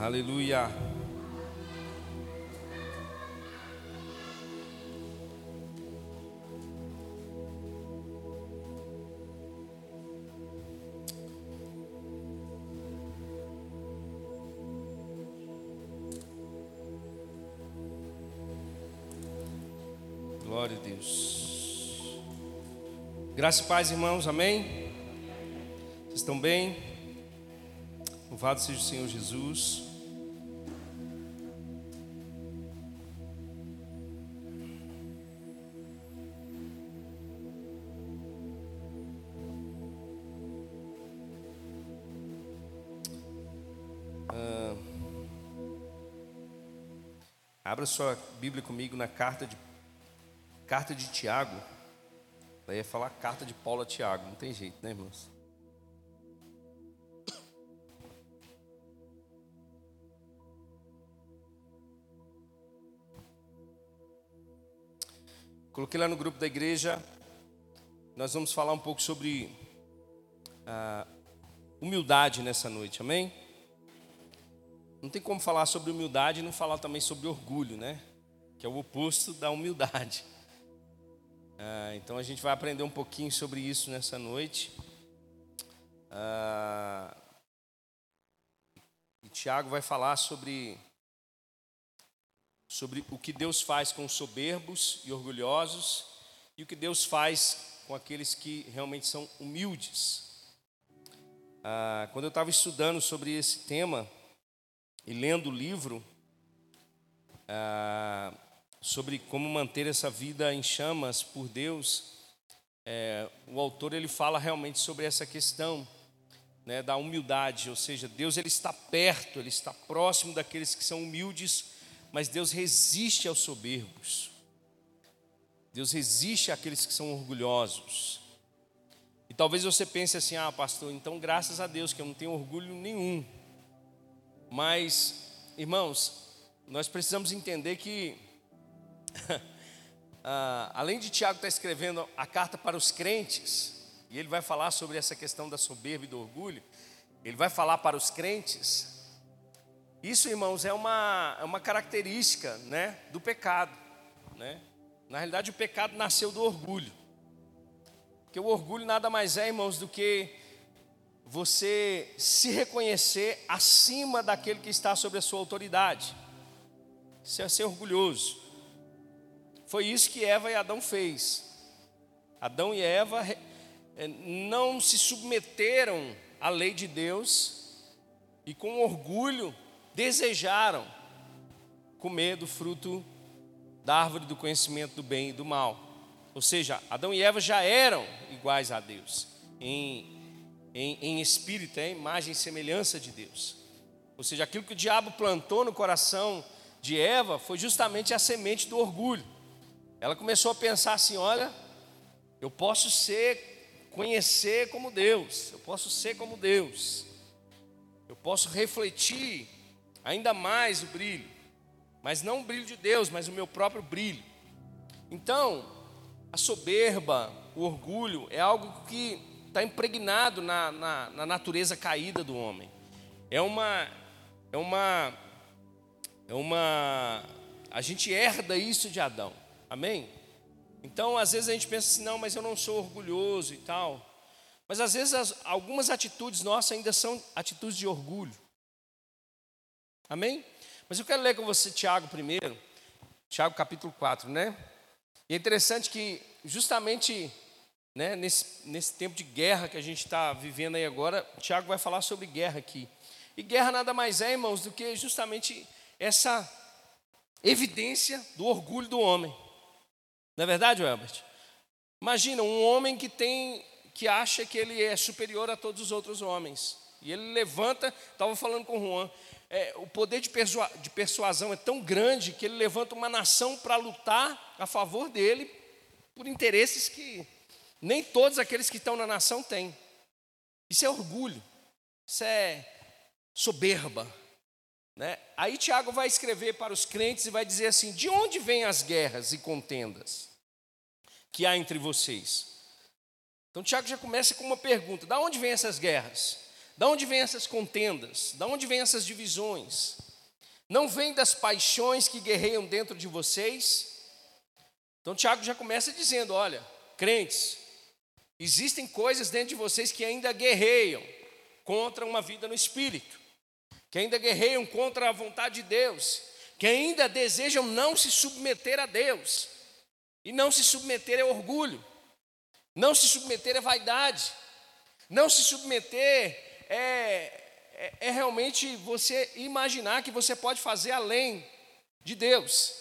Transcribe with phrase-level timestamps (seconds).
[0.00, 0.70] Aleluia.
[20.44, 22.20] Glória a Deus.
[23.34, 24.92] Graça e paz, irmãos, amém?
[26.04, 26.76] Vocês estão bem?
[28.30, 29.87] Louvado seja o Senhor Jesus.
[47.68, 49.54] Abra sua Bíblia comigo na carta de
[50.66, 51.54] carta de Tiago.
[52.66, 55.30] Daí ia falar carta de Paulo a Tiago, não tem jeito, né, irmãos?
[65.70, 67.02] Coloquei lá no grupo da igreja.
[68.16, 69.54] Nós vamos falar um pouco sobre
[70.66, 71.06] ah,
[71.82, 73.30] humildade nessa noite, amém?
[75.00, 78.02] Não tem como falar sobre humildade e não falar também sobre orgulho, né?
[78.58, 80.24] Que é o oposto da humildade.
[81.56, 84.72] Ah, então a gente vai aprender um pouquinho sobre isso nessa noite.
[86.10, 87.16] Ah,
[89.22, 90.78] e Tiago vai falar sobre
[92.66, 96.04] sobre o que Deus faz com os soberbos e orgulhosos
[96.56, 100.46] e o que Deus faz com aqueles que realmente são humildes.
[101.62, 104.08] Ah, quando eu estava estudando sobre esse tema
[105.08, 106.04] e lendo o livro
[107.48, 108.32] ah,
[108.80, 112.18] sobre como manter essa vida em chamas por Deus,
[112.84, 115.86] é, o autor ele fala realmente sobre essa questão
[116.64, 121.02] né, da humildade, ou seja, Deus ele está perto, ele está próximo daqueles que são
[121.02, 121.78] humildes
[122.12, 124.30] mas Deus resiste aos soberbos.
[125.72, 128.20] Deus resiste àqueles que são orgulhosos.
[129.28, 132.32] E talvez você pense assim: ah, pastor, então graças a Deus que eu não tenho
[132.32, 133.24] orgulho nenhum.
[134.50, 135.14] Mas,
[135.56, 136.28] irmãos,
[136.66, 138.16] nós precisamos entender que,
[140.24, 144.70] ah, além de Tiago estar escrevendo a carta para os crentes, e ele vai falar
[144.70, 146.62] sobre essa questão da soberba e do orgulho,
[147.24, 148.98] ele vai falar para os crentes,
[150.02, 153.76] isso, irmãos, é uma, é uma característica né, do pecado.
[154.36, 154.60] Né?
[155.08, 156.92] Na realidade, o pecado nasceu do orgulho.
[158.24, 160.34] Porque o orgulho nada mais é, irmãos, do que
[161.30, 166.16] você se reconhecer acima daquele que está sobre a sua autoridade.
[167.22, 168.40] Isso é ser orgulhoso.
[169.66, 171.44] Foi isso que Eva e Adão fez.
[172.40, 173.26] Adão e Eva
[173.96, 177.74] eh, não se submeteram à lei de Deus
[178.46, 179.54] e com orgulho
[179.94, 180.86] desejaram
[181.98, 183.04] comer do fruto
[183.84, 185.78] da árvore do conhecimento do bem e do mal.
[186.34, 189.26] Ou seja, Adão e Eva já eram iguais a Deus,
[189.60, 190.17] em,
[190.78, 193.56] em, em espírito, em imagem e semelhança de Deus.
[194.16, 196.44] Ou seja, aquilo que o diabo plantou no coração
[196.80, 199.24] de Eva foi justamente a semente do orgulho.
[200.00, 201.52] Ela começou a pensar assim: olha,
[202.40, 207.04] eu posso ser, conhecer como Deus, eu posso ser como Deus,
[208.08, 209.48] eu posso refletir
[210.04, 211.28] ainda mais o brilho,
[212.04, 214.22] mas não o brilho de Deus, mas o meu próprio brilho.
[215.10, 215.68] Então,
[216.32, 219.27] a soberba, o orgulho, é algo que
[219.58, 222.70] está impregnado na, na, na, natureza caída do homem.
[223.30, 223.88] É uma,
[224.52, 225.12] é uma,
[226.28, 227.24] é uma,
[227.70, 229.32] a gente herda isso de Adão,
[229.68, 230.08] amém?
[230.82, 234.04] Então, às vezes a gente pensa assim, não, mas eu não sou orgulhoso e tal.
[234.68, 238.34] Mas às vezes as, algumas atitudes nossas ainda são atitudes de orgulho.
[240.08, 240.44] Amém?
[240.88, 242.56] Mas eu quero ler com você Tiago primeiro,
[243.28, 244.56] Tiago capítulo 4, né?
[245.28, 247.30] E é interessante que justamente
[247.98, 251.78] né, nesse, nesse tempo de guerra que a gente está vivendo aí agora, Tiago vai
[251.78, 252.88] falar sobre guerra aqui.
[253.36, 255.66] E guerra nada mais é, irmãos, do que justamente
[255.98, 256.48] essa
[257.42, 259.34] evidência do orgulho do homem.
[260.36, 261.24] Não é verdade, Albert?
[262.00, 266.22] Imagina um homem que tem, que acha que ele é superior a todos os outros
[266.22, 266.78] homens.
[267.02, 269.10] E ele levanta, estava falando com Juan,
[269.50, 273.56] é, o poder de, persua, de persuasão é tão grande que ele levanta uma nação
[273.56, 275.50] para lutar a favor dele
[276.14, 277.26] por interesses que
[277.80, 279.76] nem todos aqueles que estão na nação têm.
[280.68, 281.42] Isso é orgulho,
[282.06, 282.66] isso é
[283.32, 284.06] soberba.
[284.96, 285.16] Né?
[285.36, 288.82] Aí Tiago vai escrever para os crentes e vai dizer assim: de onde vêm as
[288.82, 290.28] guerras e contendas
[291.30, 292.58] que há entre vocês?
[293.50, 296.38] Então Tiago já começa com uma pergunta: de onde vêm essas guerras?
[296.76, 298.32] Da onde vêm essas contendas?
[298.34, 299.96] Da onde vêm essas divisões?
[300.68, 303.98] Não vem das paixões que guerreiam dentro de vocês?
[305.00, 306.60] Então Tiago já começa dizendo: olha,
[306.96, 307.56] crentes,
[308.38, 311.02] existem coisas dentro de vocês que ainda guerreiam
[311.64, 313.18] contra uma vida no espírito,
[313.90, 316.22] que ainda guerreiam contra a vontade de Deus,
[316.58, 319.48] que ainda desejam não se submeter a Deus,
[320.24, 321.84] e não se submeter é orgulho,
[322.74, 324.32] não se submeter é vaidade,
[325.08, 326.30] não se submeter
[326.68, 326.76] é,
[327.74, 331.46] é, é realmente você imaginar que você pode fazer além
[332.02, 332.74] de Deus.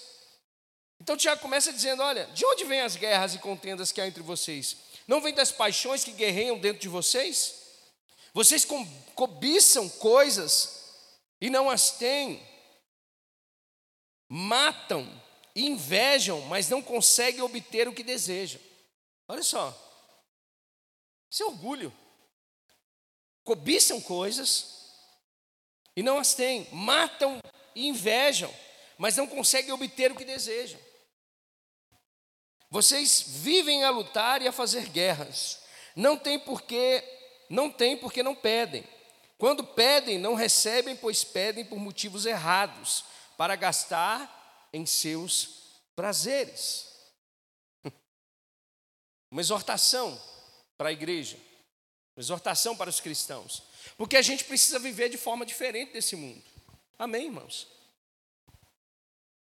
[0.99, 4.23] Então Tiago começa dizendo: olha, de onde vêm as guerras e contendas que há entre
[4.23, 4.75] vocês?
[5.07, 7.55] Não vem das paixões que guerreiam dentro de vocês?
[8.33, 8.67] Vocês
[9.15, 10.85] cobiçam coisas
[11.39, 12.45] e não as têm,
[14.27, 15.23] matam
[15.55, 18.61] invejam, mas não conseguem obter o que desejam.
[19.27, 19.75] Olha só,
[21.29, 21.91] isso é orgulho.
[23.43, 24.91] Cobiçam coisas
[25.95, 27.39] e não as têm, matam
[27.73, 28.53] e invejam,
[28.97, 30.79] mas não conseguem obter o que desejam.
[32.69, 35.59] Vocês vivem a lutar e a fazer guerras.
[35.95, 37.03] Não tem porque,
[37.49, 38.83] não tem porque não pedem.
[39.37, 43.03] Quando pedem, não recebem, pois pedem por motivos errados,
[43.37, 46.87] para gastar em seus prazeres.
[49.31, 50.19] Uma exortação
[50.77, 51.37] para a igreja,
[52.15, 53.63] uma exortação para os cristãos,
[53.97, 56.43] porque a gente precisa viver de forma diferente desse mundo.
[56.99, 57.67] Amém, irmãos?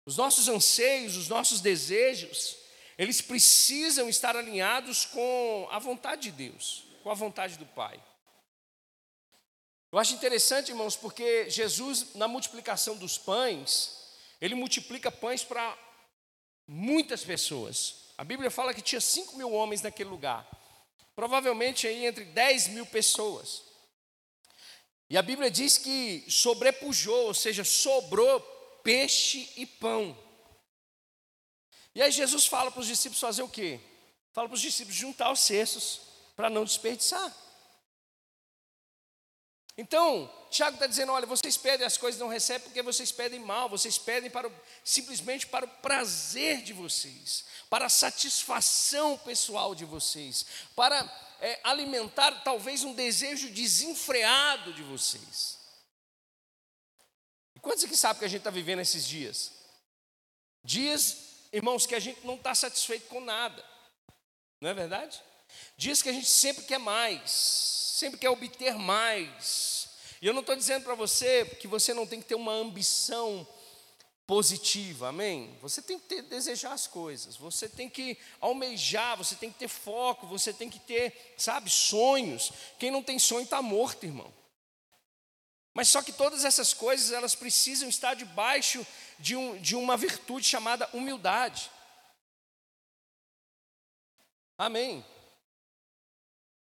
[0.05, 2.57] Os nossos anseios, os nossos desejos,
[3.03, 8.01] eles precisam estar alinhados com a vontade de Deus, com a vontade do Pai.
[9.91, 15.77] Eu acho interessante, irmãos, porque Jesus, na multiplicação dos pães, ele multiplica pães para
[16.65, 18.13] muitas pessoas.
[18.17, 20.49] A Bíblia fala que tinha 5 mil homens naquele lugar.
[21.17, 23.65] Provavelmente aí entre 10 mil pessoas.
[25.11, 28.41] E a Bíblia diz que sobrepujou, ou seja, sobrou
[28.85, 30.17] peixe e pão.
[31.95, 33.81] E aí Jesus fala para os discípulos fazer o quê?
[34.33, 36.01] Fala para os discípulos juntar os cestos
[36.35, 37.35] para não desperdiçar.
[39.77, 43.69] Então, Tiago está dizendo: olha, vocês pedem as coisas não recebem porque vocês pedem mal,
[43.69, 44.53] vocês pedem para o,
[44.85, 50.47] simplesmente para o prazer de vocês, para a satisfação pessoal de vocês,
[50.77, 51.01] para
[51.41, 55.59] é, alimentar talvez um desejo desenfreado de vocês.
[57.55, 59.53] E quantos aqui sabem que a gente está vivendo esses dias?
[60.63, 63.65] Dias, irmãos, que a gente não está satisfeito com nada,
[64.61, 65.21] não é verdade?
[65.77, 69.91] Dias que a gente sempre quer mais, sempre quer obter mais.
[70.21, 73.47] E eu não estou dizendo para você que você não tem que ter uma ambição
[74.27, 75.59] positiva, amém?
[75.61, 79.69] Você tem que ter, desejar as coisas, você tem que almejar, você tem que ter
[79.69, 82.53] foco, você tem que ter, sabe, sonhos.
[82.79, 84.33] Quem não tem sonho está morto, irmão.
[85.75, 88.87] Mas só que todas essas coisas, elas precisam estar debaixo
[89.19, 91.71] de, um, de uma virtude chamada humildade.
[94.59, 95.05] Amém.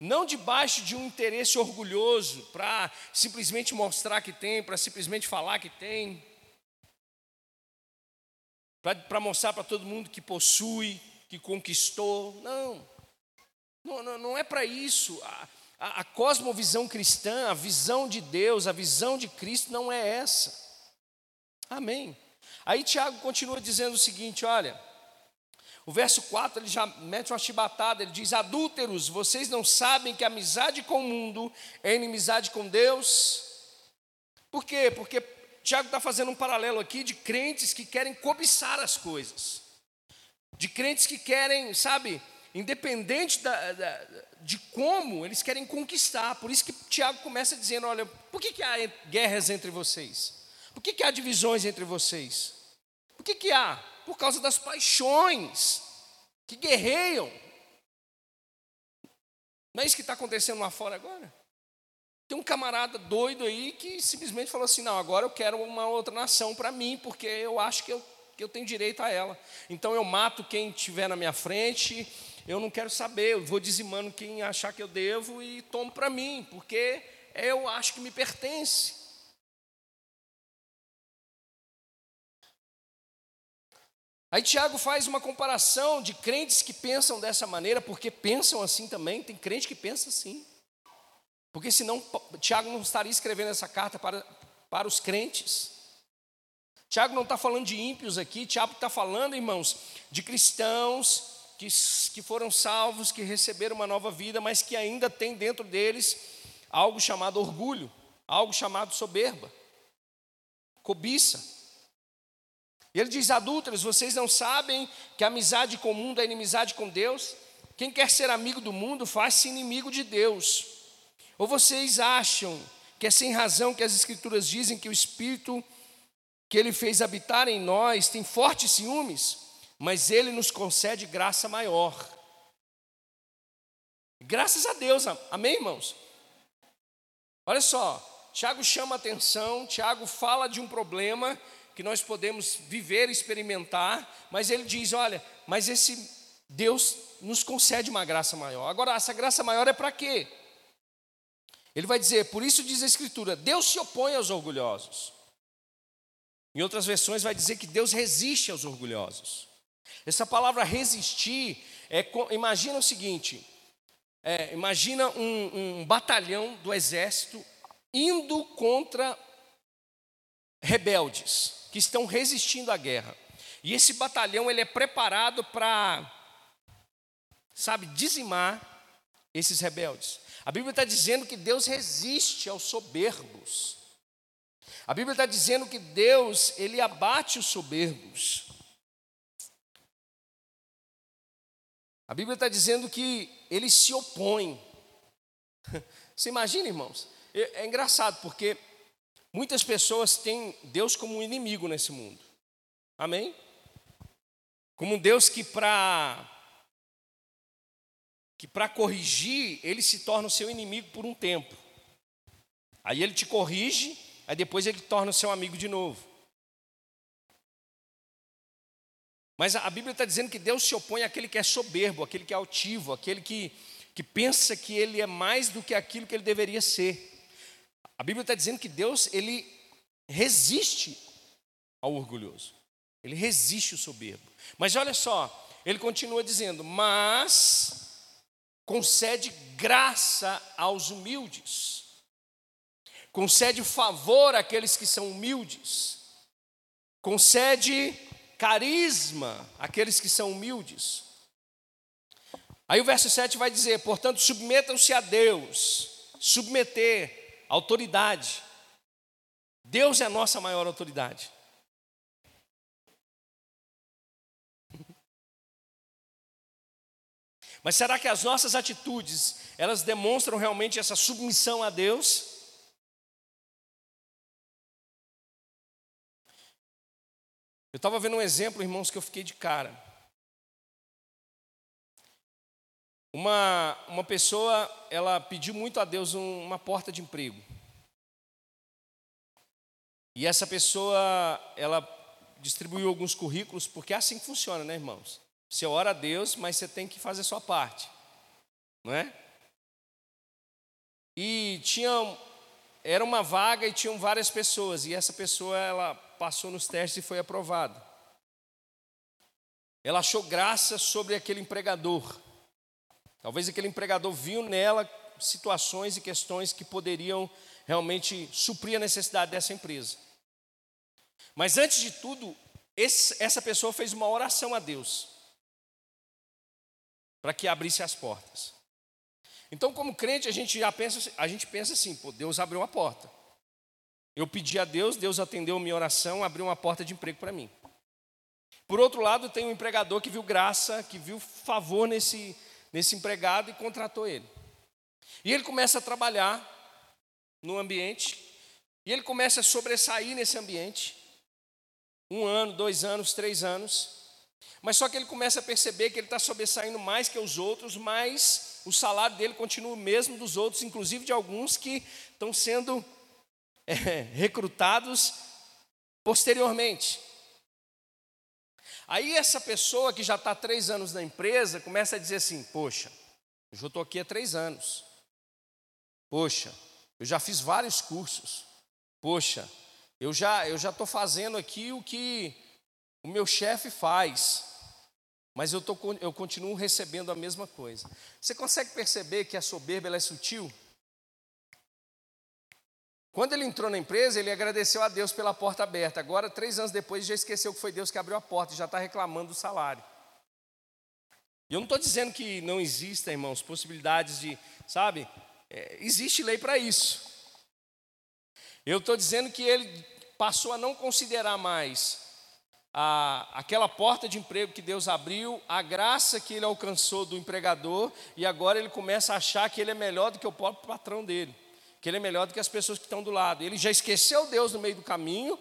[0.00, 5.70] Não debaixo de um interesse orgulhoso para simplesmente mostrar que tem, para simplesmente falar que
[5.70, 6.24] tem,
[8.82, 12.40] para mostrar para todo mundo que possui, que conquistou.
[12.42, 12.88] Não,
[13.84, 15.20] não, não, não é para isso.
[15.78, 20.52] A, a, cosmovisão cristã, a visão de Deus, a visão de Cristo não é essa.
[21.70, 22.16] Amém.
[22.66, 24.88] Aí Tiago continua dizendo o seguinte: olha.
[25.86, 30.22] O verso 4 ele já mete uma chibatada, ele diz: Adúlteros, vocês não sabem que
[30.22, 31.50] amizade com o mundo
[31.82, 33.42] é inimizade com Deus?
[34.50, 34.90] Por quê?
[34.90, 35.18] Porque
[35.62, 39.62] Tiago está fazendo um paralelo aqui de crentes que querem cobiçar as coisas,
[40.58, 42.20] de crentes que querem, sabe,
[42.58, 44.06] independente da, da,
[44.40, 46.34] de como, eles querem conquistar.
[46.36, 50.34] Por isso que Tiago começa dizendo: olha, por que, que há guerras entre vocês?
[50.74, 52.54] Por que, que há divisões entre vocês?
[53.16, 53.82] Por que, que há?
[54.08, 55.82] por causa das paixões
[56.46, 57.30] que guerreiam.
[59.74, 61.30] Não é isso que está acontecendo lá fora agora?
[62.26, 66.12] Tem um camarada doido aí que simplesmente falou assim: não, agora eu quero uma outra
[66.12, 68.02] nação para mim, porque eu acho que eu,
[68.34, 69.38] que eu tenho direito a ela.
[69.68, 72.10] Então eu mato quem estiver na minha frente,
[72.48, 76.08] eu não quero saber, eu vou dizimando quem achar que eu devo e tomo para
[76.08, 78.94] mim, porque eu acho que me pertence.
[84.30, 89.22] Aí Tiago faz uma comparação de crentes que pensam dessa maneira, porque pensam assim também,
[89.22, 90.46] tem crente que pensa assim.
[91.52, 92.02] Porque senão
[92.40, 94.22] Tiago não estaria escrevendo essa carta para,
[94.70, 95.72] para os crentes.
[96.88, 99.76] Tiago não está falando de ímpios aqui, Tiago está falando, irmãos,
[100.10, 101.66] de cristãos que,
[102.14, 106.16] que foram salvos, que receberam uma nova vida, mas que ainda tem dentro deles
[106.70, 107.90] algo chamado orgulho,
[108.26, 109.52] algo chamado soberba,
[110.82, 111.58] cobiça.
[112.94, 116.88] Ele diz: adúlteros, vocês não sabem que a amizade com o mundo é inimizade com
[116.88, 117.34] Deus?
[117.76, 120.64] Quem quer ser amigo do mundo faz-se inimigo de Deus.
[121.36, 122.60] Ou vocês acham
[122.98, 125.62] que é sem razão que as Escrituras dizem que o Espírito
[126.48, 129.47] que Ele fez habitar em nós tem fortes ciúmes,
[129.78, 131.94] mas Ele nos concede graça maior.
[134.20, 135.94] Graças a Deus, amém, irmãos?
[137.46, 141.40] Olha só, Tiago chama atenção, Tiago fala de um problema
[141.74, 146.10] que nós podemos viver, experimentar, mas ele diz: olha, mas esse
[146.48, 148.68] Deus nos concede uma graça maior.
[148.68, 150.26] Agora, essa graça maior é para quê?
[151.74, 155.12] Ele vai dizer, por isso diz a Escritura: Deus se opõe aos orgulhosos.
[156.54, 159.47] Em outras versões, vai dizer que Deus resiste aos orgulhosos.
[160.06, 163.46] Essa palavra resistir, é, imagina o seguinte:
[164.22, 167.44] é, imagina um, um batalhão do exército
[167.92, 169.18] indo contra
[170.60, 173.16] rebeldes que estão resistindo à guerra.
[173.62, 176.10] E esse batalhão ele é preparado para,
[177.54, 178.60] sabe, dizimar
[179.34, 180.20] esses rebeldes.
[180.44, 183.76] A Bíblia está dizendo que Deus resiste aos soberbos.
[184.86, 188.47] A Bíblia está dizendo que Deus, ele abate os soberbos.
[192.08, 194.58] A Bíblia está dizendo que ele se opõe.
[196.16, 197.06] Você imagina, irmãos?
[197.34, 198.56] É, é engraçado, porque
[199.30, 202.18] muitas pessoas têm Deus como um inimigo nesse mundo.
[202.96, 203.34] Amém?
[204.74, 206.34] Como um Deus que para
[208.38, 211.54] que para corrigir, ele se torna o seu inimigo por um tempo.
[212.84, 213.98] Aí ele te corrige,
[214.28, 216.07] aí depois ele torna o seu amigo de novo.
[219.38, 222.34] Mas a Bíblia está dizendo que Deus se opõe àquele que é soberbo, aquele que
[222.34, 223.52] é altivo, aquele que,
[223.94, 227.24] que pensa que ele é mais do que aquilo que ele deveria ser.
[227.96, 229.46] A Bíblia está dizendo que Deus, ele
[230.08, 230.98] resiste
[231.80, 232.52] ao orgulhoso.
[233.00, 234.28] Ele resiste o soberbo.
[234.58, 238.02] Mas olha só, ele continua dizendo: Mas
[238.66, 241.84] concede graça aos humildes,
[243.12, 245.98] concede favor àqueles que são humildes,
[247.00, 247.96] concede
[248.38, 251.04] carisma àqueles que são humildes.
[252.68, 258.42] Aí o verso 7 vai dizer: portanto, submetam-se a Deus, submeter, autoridade.
[259.64, 261.30] Deus é a nossa maior autoridade.
[267.62, 272.27] Mas será que as nossas atitudes, elas demonstram realmente essa submissão a Deus?
[277.78, 279.72] Eu estava vendo um exemplo, irmãos, que eu fiquei de cara.
[283.12, 287.40] Uma, uma pessoa, ela pediu muito a Deus um, uma porta de emprego.
[290.16, 290.98] E essa pessoa,
[291.56, 291.80] ela
[292.40, 295.20] distribuiu alguns currículos, porque é assim que funciona, né, irmãos?
[295.48, 297.88] Você ora a Deus, mas você tem que fazer a sua parte,
[298.82, 299.16] não é?
[301.16, 302.18] E tinha,
[302.82, 307.06] era uma vaga e tinham várias pessoas, e essa pessoa ela passou nos testes e
[307.06, 307.82] foi aprovada.
[309.82, 312.20] Ela achou graça sobre aquele empregador.
[313.22, 317.30] Talvez aquele empregador viu nela situações e questões que poderiam
[317.66, 319.96] realmente suprir a necessidade dessa empresa.
[321.34, 322.36] Mas antes de tudo,
[322.76, 325.08] esse, essa pessoa fez uma oração a Deus
[327.20, 328.54] para que abrisse as portas.
[329.50, 332.68] Então, como crente, a gente já pensa, a gente pensa assim, pô, Deus abriu uma
[332.68, 333.10] porta.
[334.18, 337.48] Eu pedi a Deus, Deus atendeu minha oração, abriu uma porta de emprego para mim.
[338.66, 342.36] Por outro lado, tem um empregador que viu graça, que viu favor nesse,
[342.72, 344.28] nesse empregado e contratou ele.
[345.24, 346.44] E ele começa a trabalhar
[347.40, 348.18] no ambiente,
[348.84, 350.96] e ele começa a sobressair nesse ambiente.
[352.10, 354.02] Um ano, dois anos, três anos.
[354.60, 357.76] Mas só que ele começa a perceber que ele está sobressaindo mais que os outros,
[357.76, 362.84] mas o salário dele continua o mesmo dos outros, inclusive de alguns que estão sendo
[363.86, 365.12] é, recrutados
[366.02, 366.98] posteriormente.
[368.86, 372.90] Aí essa pessoa que já está três anos na empresa começa a dizer assim: Poxa,
[373.52, 374.84] eu já estou aqui há três anos.
[376.08, 376.54] Poxa,
[376.98, 378.46] eu já fiz vários cursos.
[379.02, 379.46] Poxa,
[380.00, 382.34] eu já eu já estou fazendo aqui o que
[383.02, 384.44] o meu chefe faz,
[385.34, 387.88] mas eu, tô, eu continuo recebendo a mesma coisa.
[388.18, 390.50] Você consegue perceber que a soberba é sutil?
[393.12, 396.00] Quando ele entrou na empresa, ele agradeceu a Deus pela porta aberta.
[396.00, 398.66] Agora, três anos depois, já esqueceu que foi Deus que abriu a porta e já
[398.66, 399.82] está reclamando do salário.
[401.50, 405.08] E eu não estou dizendo que não existem, irmãos, possibilidades de, sabe,
[405.50, 407.00] É, existe lei para isso.
[408.66, 409.66] Eu estou dizendo que ele
[410.18, 411.98] passou a não considerar mais
[412.74, 417.90] a, aquela porta de emprego que Deus abriu, a graça que ele alcançou do empregador,
[418.14, 421.02] e agora ele começa a achar que ele é melhor do que o próprio patrão
[421.02, 421.34] dele,
[421.88, 423.42] que ele é melhor do que as pessoas que estão do lado.
[423.42, 425.38] Ele já esqueceu Deus no meio do caminho,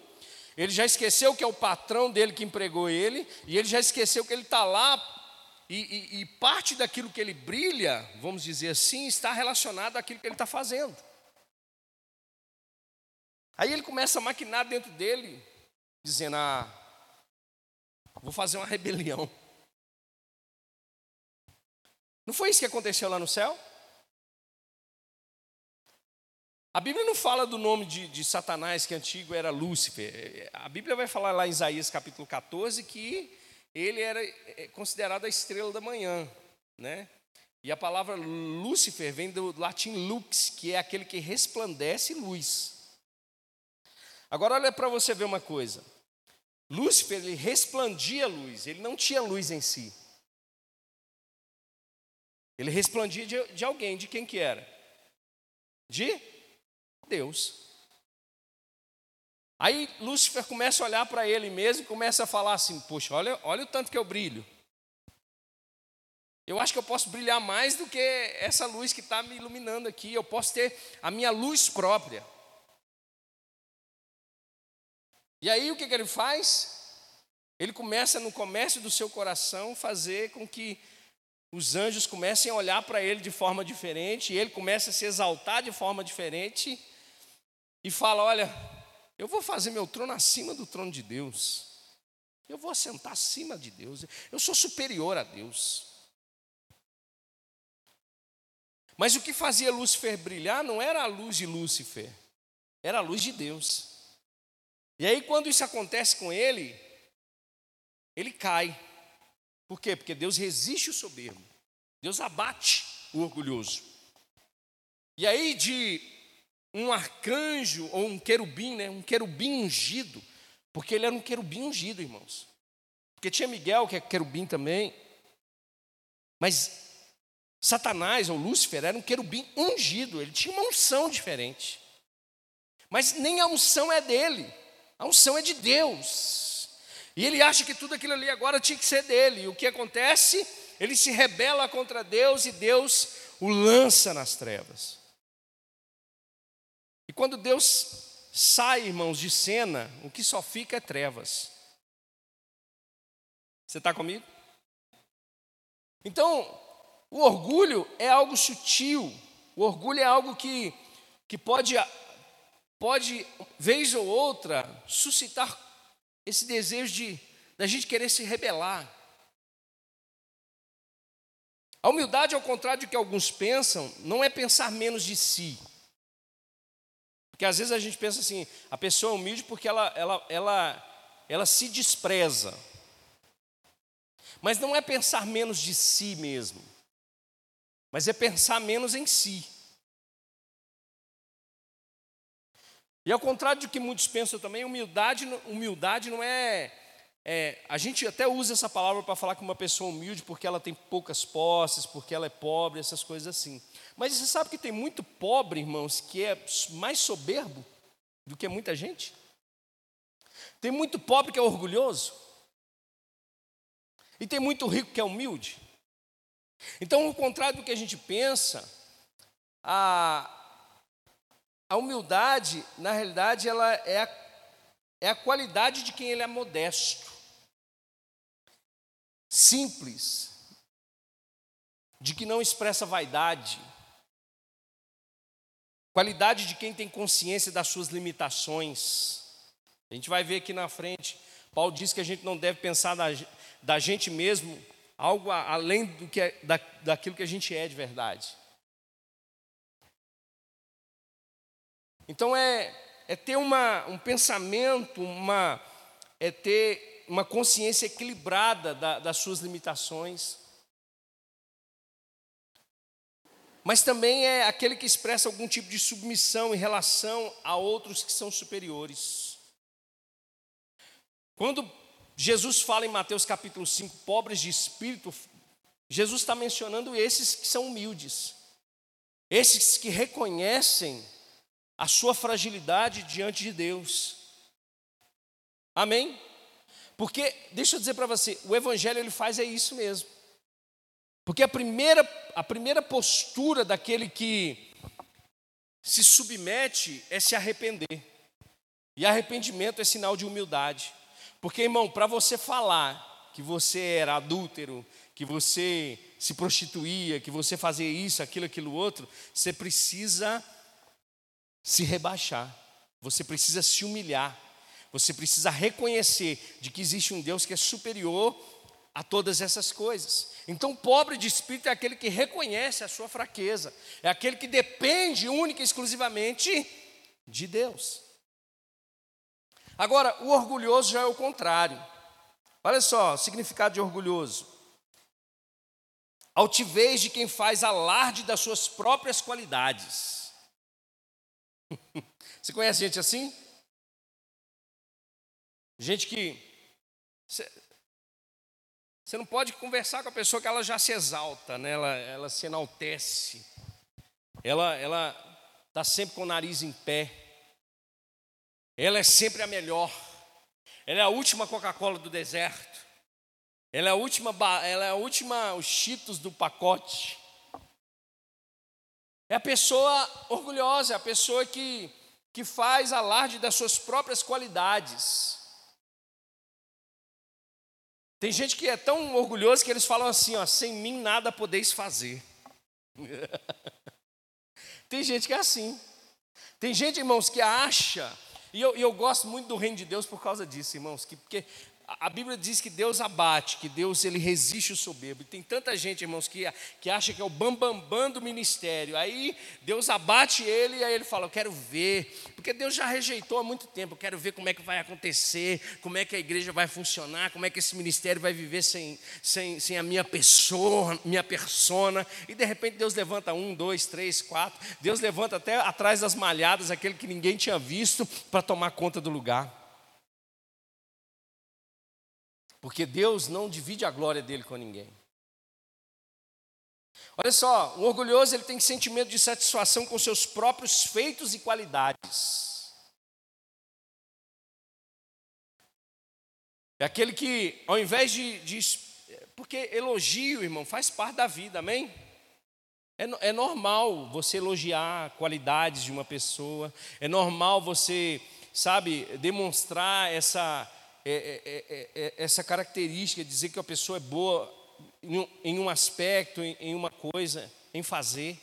[0.56, 4.24] ele já esqueceu que é o patrão dele que empregou ele, e ele já esqueceu
[4.24, 4.96] que ele está lá,
[5.68, 10.26] e, e, e parte daquilo que ele brilha, vamos dizer assim, está relacionado àquilo que
[10.26, 10.96] ele está fazendo.
[13.54, 15.44] Aí ele começa a maquinar dentro dele,
[16.02, 16.66] dizendo: Ah,
[18.22, 19.30] vou fazer uma rebelião.
[22.24, 23.67] Não foi isso que aconteceu lá no céu?
[26.78, 30.48] A Bíblia não fala do nome de, de, Satanás, que antigo era Lúcifer.
[30.52, 33.36] A Bíblia vai falar lá em Isaías capítulo 14 que
[33.74, 36.30] ele era é, considerado a estrela da manhã,
[36.78, 37.08] né?
[37.64, 42.96] E a palavra Lúcifer vem do latim lux, que é aquele que resplandece luz.
[44.30, 45.84] Agora olha para você ver uma coisa.
[46.70, 49.92] Lúcifer ele resplandia luz, ele não tinha luz em si.
[52.56, 54.64] Ele resplandia de, de alguém, de quem que era?
[55.90, 56.37] De
[57.08, 57.66] Deus.
[59.58, 63.38] Aí Lúcifer começa a olhar para ele mesmo e começa a falar assim: Poxa, olha,
[63.42, 64.46] olha o tanto que eu brilho.
[66.46, 69.88] Eu acho que eu posso brilhar mais do que essa luz que está me iluminando
[69.88, 70.14] aqui.
[70.14, 72.24] Eu posso ter a minha luz própria.
[75.42, 76.78] E aí o que, que ele faz?
[77.58, 80.80] Ele começa no comércio do seu coração fazer com que
[81.50, 85.04] os anjos comecem a olhar para ele de forma diferente, e ele começa a se
[85.04, 86.78] exaltar de forma diferente,
[87.82, 88.48] e fala: Olha,
[89.16, 91.66] eu vou fazer meu trono acima do trono de Deus,
[92.48, 95.86] eu vou assentar acima de Deus, eu sou superior a Deus.
[98.96, 102.12] Mas o que fazia Lúcifer brilhar não era a luz de Lúcifer,
[102.82, 103.96] era a luz de Deus.
[104.98, 106.74] E aí, quando isso acontece com ele,
[108.16, 108.76] ele cai.
[109.68, 109.94] Por quê?
[109.94, 111.40] Porque Deus resiste o soberbo.
[112.02, 113.82] Deus abate o orgulhoso.
[115.16, 116.17] E aí, de
[116.72, 118.90] um arcanjo ou um querubim, né?
[118.90, 120.22] um querubim ungido,
[120.72, 122.46] porque ele era um querubim ungido, irmãos.
[123.14, 124.94] Porque tinha Miguel, que é querubim também.
[126.38, 126.88] Mas
[127.60, 131.80] Satanás ou Lúcifer era um querubim ungido, ele tinha uma unção diferente.
[132.88, 134.52] Mas nem a unção é dele.
[134.98, 136.68] A unção é de Deus.
[137.16, 139.42] E ele acha que tudo aquilo ali agora tinha que ser dele.
[139.42, 140.46] E o que acontece?
[140.78, 143.08] Ele se rebela contra Deus e Deus
[143.40, 144.97] o lança nas trevas.
[147.18, 151.50] Quando Deus sai, irmãos, de cena, o que só fica é trevas.
[153.66, 154.24] Você está comigo?
[156.04, 156.42] Então,
[157.10, 159.12] o orgulho é algo sutil,
[159.56, 160.72] o orgulho é algo que,
[161.26, 161.74] que pode
[162.78, 163.26] pode,
[163.58, 165.58] vez ou outra, suscitar
[166.24, 167.20] esse desejo de
[167.56, 168.88] da gente querer se rebelar.
[171.82, 175.58] A humildade, ao contrário do que alguns pensam, não é pensar menos de si.
[177.38, 181.24] Porque às vezes a gente pensa assim, a pessoa é humilde porque ela, ela, ela,
[181.28, 182.52] ela se despreza.
[184.42, 186.60] Mas não é pensar menos de si mesmo,
[187.92, 189.46] mas é pensar menos em si.
[193.06, 196.76] E ao contrário do que muitos pensam também, humildade, humildade não é,
[197.30, 200.58] é A gente até usa essa palavra para falar que uma pessoa humilde porque ela
[200.58, 203.60] tem poucas posses, porque ela é pobre, essas coisas assim.
[203.94, 207.62] Mas você sabe que tem muito pobre, irmãos, que é mais soberbo
[208.26, 209.14] do que muita gente?
[210.58, 212.14] Tem muito pobre que é orgulhoso.
[214.18, 215.58] E tem muito rico que é humilde.
[216.80, 218.66] Então, ao contrário do que a gente pensa,
[219.62, 220.30] a,
[221.68, 224.08] a humildade, na realidade, ela é a,
[225.02, 227.17] é a qualidade de quem ele é modesto,
[229.28, 230.56] simples,
[232.00, 233.60] de que não expressa vaidade,
[235.92, 239.22] qualidade de quem tem consciência das suas limitações.
[239.90, 241.18] A gente vai ver aqui na frente,
[241.52, 243.06] Paulo diz que a gente não deve pensar da,
[243.62, 244.64] da gente mesmo
[244.96, 248.28] algo além do que é, da, daquilo que a gente é de verdade.
[252.08, 252.74] Então é,
[253.06, 255.60] é ter uma, um pensamento, uma,
[256.18, 260.38] é ter uma consciência equilibrada da, das suas limitações.
[263.64, 268.12] Mas também é aquele que expressa algum tipo de submissão em relação a outros que
[268.12, 269.38] são superiores.
[271.34, 271.70] Quando
[272.16, 275.14] Jesus fala em Mateus capítulo 5, pobres de espírito,
[275.88, 278.34] Jesus está mencionando esses que são humildes.
[279.30, 281.04] Esses que reconhecem
[281.76, 284.16] a sua fragilidade diante de Deus.
[285.74, 286.18] Amém?
[286.98, 290.08] Porque, deixa eu dizer para você, o Evangelho ele faz é isso mesmo.
[291.24, 292.02] Porque a primeira,
[292.34, 294.74] a primeira postura daquele que
[295.80, 298.04] se submete é se arrepender.
[298.96, 300.92] E arrependimento é sinal de humildade.
[301.40, 304.84] Porque, irmão, para você falar que você era adúltero,
[305.14, 310.44] que você se prostituía, que você fazia isso, aquilo, aquilo outro, você precisa
[311.62, 312.52] se rebaixar.
[313.00, 314.36] Você precisa se humilhar.
[314.92, 318.36] Você precisa reconhecer de que existe um Deus que é superior
[318.94, 320.32] a todas essas coisas.
[320.48, 323.72] Então, pobre de espírito é aquele que reconhece a sua fraqueza,
[324.02, 326.66] é aquele que depende única e exclusivamente
[327.26, 328.02] de Deus.
[329.76, 331.80] Agora, o orgulhoso já é o contrário.
[332.64, 334.46] Olha só, o significado de orgulhoso.
[336.34, 340.32] Altivez de quem faz alarde das suas próprias qualidades.
[342.42, 343.32] Você conhece gente assim?
[345.78, 346.36] Gente que.
[349.04, 351.70] Você não pode conversar com a pessoa que ela já se exalta, né?
[351.70, 353.46] ela, ela se enaltece.
[354.44, 355.14] Ela
[355.68, 357.10] está sempre com o nariz em pé.
[358.76, 359.90] Ela é sempre a melhor.
[360.86, 362.86] Ela é a última Coca-Cola do deserto.
[363.72, 364.30] Ela é a última,
[364.64, 367.18] ela é a última, os Cheetos do pacote.
[369.28, 371.90] É a pessoa orgulhosa, é a pessoa que,
[372.32, 375.37] que faz alarde das suas próprias qualidades.
[378.20, 381.72] Tem gente que é tão orgulhoso que eles falam assim, ó, sem mim nada podeis
[381.72, 382.22] fazer.
[384.88, 385.78] Tem gente que é assim.
[386.58, 388.16] Tem gente, irmãos, que acha
[388.52, 391.44] e eu, eu, gosto muito do reino de Deus por causa disso, irmãos, que, porque
[392.00, 395.22] a Bíblia diz que Deus abate, que Deus ele resiste o soberbo.
[395.22, 396.46] E tem tanta gente, irmãos, que,
[396.82, 398.94] que acha que é o bambambam bam, bam do ministério.
[398.94, 402.14] Aí Deus abate ele e aí ele fala: Eu quero ver.
[402.36, 403.94] Porque Deus já rejeitou há muito tempo.
[403.94, 407.30] Eu quero ver como é que vai acontecer, como é que a igreja vai funcionar,
[407.30, 412.06] como é que esse ministério vai viver sem, sem, sem a minha pessoa, minha persona.
[412.28, 414.60] E de repente Deus levanta um, dois, três, quatro.
[414.82, 419.08] Deus levanta até atrás das malhadas aquele que ninguém tinha visto para tomar conta do
[419.08, 419.57] lugar.
[422.60, 424.92] Porque Deus não divide a glória dele com ninguém.
[427.16, 432.72] Olha só, o orgulhoso ele tem sentimento de satisfação com seus próprios feitos e qualidades.
[436.78, 438.60] É aquele que, ao invés de, de
[439.34, 441.92] porque elogio, irmão, faz parte da vida, amém?
[442.96, 448.20] É, é normal você elogiar qualidades de uma pessoa, é normal você,
[448.52, 450.70] sabe, demonstrar essa
[451.04, 454.54] é é, é, é, essa característica, dizer que a pessoa é boa
[455.02, 458.40] em um, em um aspecto, em, em uma coisa, em fazer.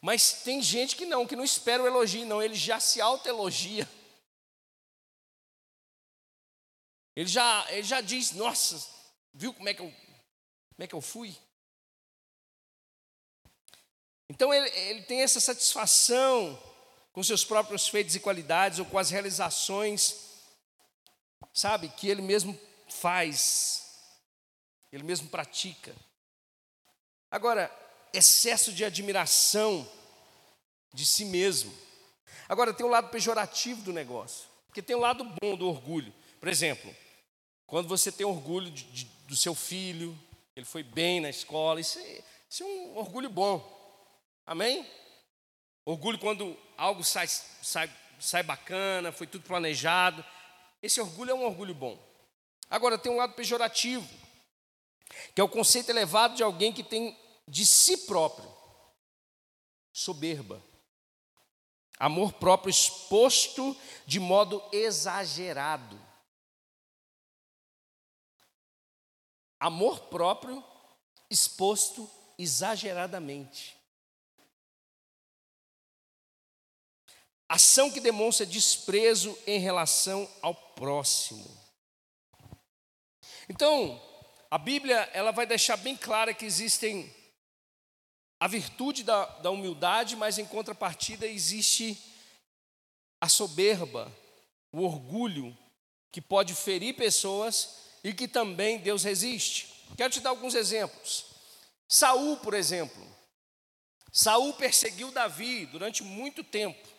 [0.00, 3.88] Mas tem gente que não, que não espera o elogio, não, ele já se autoelogia.
[7.16, 8.88] Ele já, ele já diz, nossa,
[9.34, 11.36] viu como é que eu, como é que eu fui?
[14.28, 16.62] Então ele, ele tem essa satisfação
[17.12, 20.27] com seus próprios feitos e qualidades ou com as realizações
[21.52, 23.98] sabe, que ele mesmo faz,
[24.92, 25.94] ele mesmo pratica.
[27.30, 27.70] Agora,
[28.12, 29.86] excesso de admiração
[30.92, 31.72] de si mesmo.
[32.48, 35.68] Agora, tem o um lado pejorativo do negócio, porque tem o um lado bom do
[35.68, 36.12] orgulho.
[36.40, 36.94] Por exemplo,
[37.66, 40.18] quando você tem orgulho de, de, do seu filho,
[40.56, 43.76] ele foi bem na escola, isso é, isso é um orgulho bom.
[44.46, 44.86] Amém?
[45.84, 50.24] Orgulho quando algo sai, sai, sai bacana, foi tudo planejado.
[50.82, 51.98] Esse orgulho é um orgulho bom.
[52.70, 54.08] Agora, tem um lado pejorativo,
[55.34, 58.48] que é o conceito elevado de alguém que tem de si próprio
[59.92, 60.62] soberba,
[61.98, 65.98] amor próprio exposto de modo exagerado.
[69.58, 70.62] Amor próprio
[71.28, 73.77] exposto exageradamente.
[77.48, 81.46] Ação que demonstra desprezo em relação ao próximo.
[83.48, 84.00] Então,
[84.50, 87.14] a Bíblia ela vai deixar bem clara que existem
[88.40, 91.98] a virtude da, da humildade, mas em contrapartida existe
[93.20, 94.12] a soberba,
[94.72, 95.56] o orgulho,
[96.12, 99.84] que pode ferir pessoas e que também Deus resiste.
[99.96, 101.26] Quero te dar alguns exemplos.
[101.88, 103.06] Saul, por exemplo.
[104.12, 106.97] Saul perseguiu Davi durante muito tempo.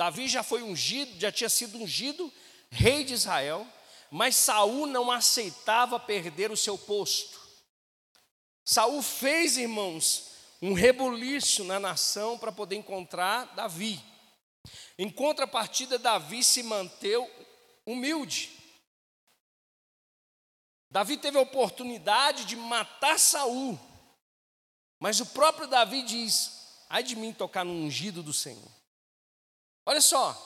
[0.00, 2.32] Davi já foi ungido, já tinha sido ungido
[2.70, 3.66] rei de Israel,
[4.10, 7.38] mas Saul não aceitava perder o seu posto.
[8.64, 10.30] Saul fez, irmãos,
[10.62, 14.02] um rebuliço na nação para poder encontrar Davi.
[14.96, 17.30] Em contrapartida, Davi se manteve
[17.84, 18.56] humilde.
[20.90, 23.78] Davi teve a oportunidade de matar Saul,
[24.98, 28.79] mas o próprio Davi diz: ai de mim tocar no ungido do Senhor.
[29.84, 30.36] Olha só,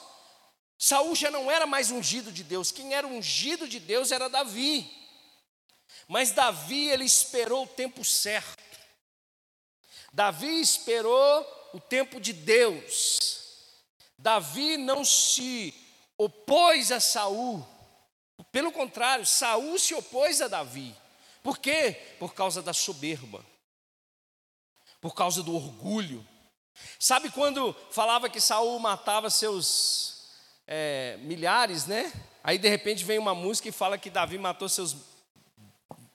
[0.77, 4.89] Saul já não era mais ungido de Deus, quem era ungido de Deus era Davi.
[6.07, 8.63] Mas Davi, ele esperou o tempo certo.
[10.13, 13.41] Davi esperou o tempo de Deus.
[14.17, 15.73] Davi não se
[16.17, 17.65] opôs a Saul.
[18.51, 20.95] Pelo contrário, Saul se opôs a Davi.
[21.43, 22.15] Por quê?
[22.17, 23.45] Por causa da soberba.
[25.01, 26.25] Por causa do orgulho.
[26.99, 30.31] Sabe quando falava que Saul matava seus
[30.67, 32.11] é, milhares, né?
[32.43, 34.95] Aí de repente vem uma música e fala que Davi matou seus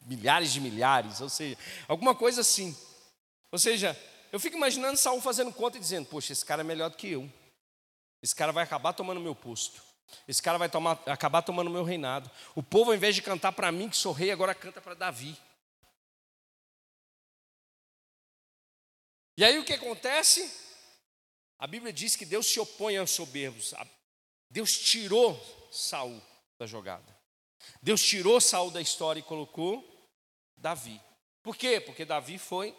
[0.02, 2.76] milhares de milhares, ou seja, alguma coisa assim.
[3.52, 3.98] Ou seja,
[4.32, 7.10] eu fico imaginando Saul fazendo conta e dizendo: Poxa, esse cara é melhor do que
[7.10, 7.28] eu.
[8.22, 9.82] Esse cara vai acabar tomando meu posto.
[10.26, 12.30] Esse cara vai tomar, acabar tomando meu reinado.
[12.54, 15.36] O povo, ao invés de cantar para mim, que sou rei, agora canta para Davi.
[19.40, 20.52] E aí o que acontece?
[21.58, 23.72] A Bíblia diz que Deus se opõe aos soberbos.
[24.50, 25.34] Deus tirou
[25.72, 26.20] Saul
[26.58, 27.16] da jogada.
[27.80, 29.82] Deus tirou Saul da história e colocou
[30.58, 31.00] Davi.
[31.42, 31.80] Por quê?
[31.80, 32.76] Porque Davi foi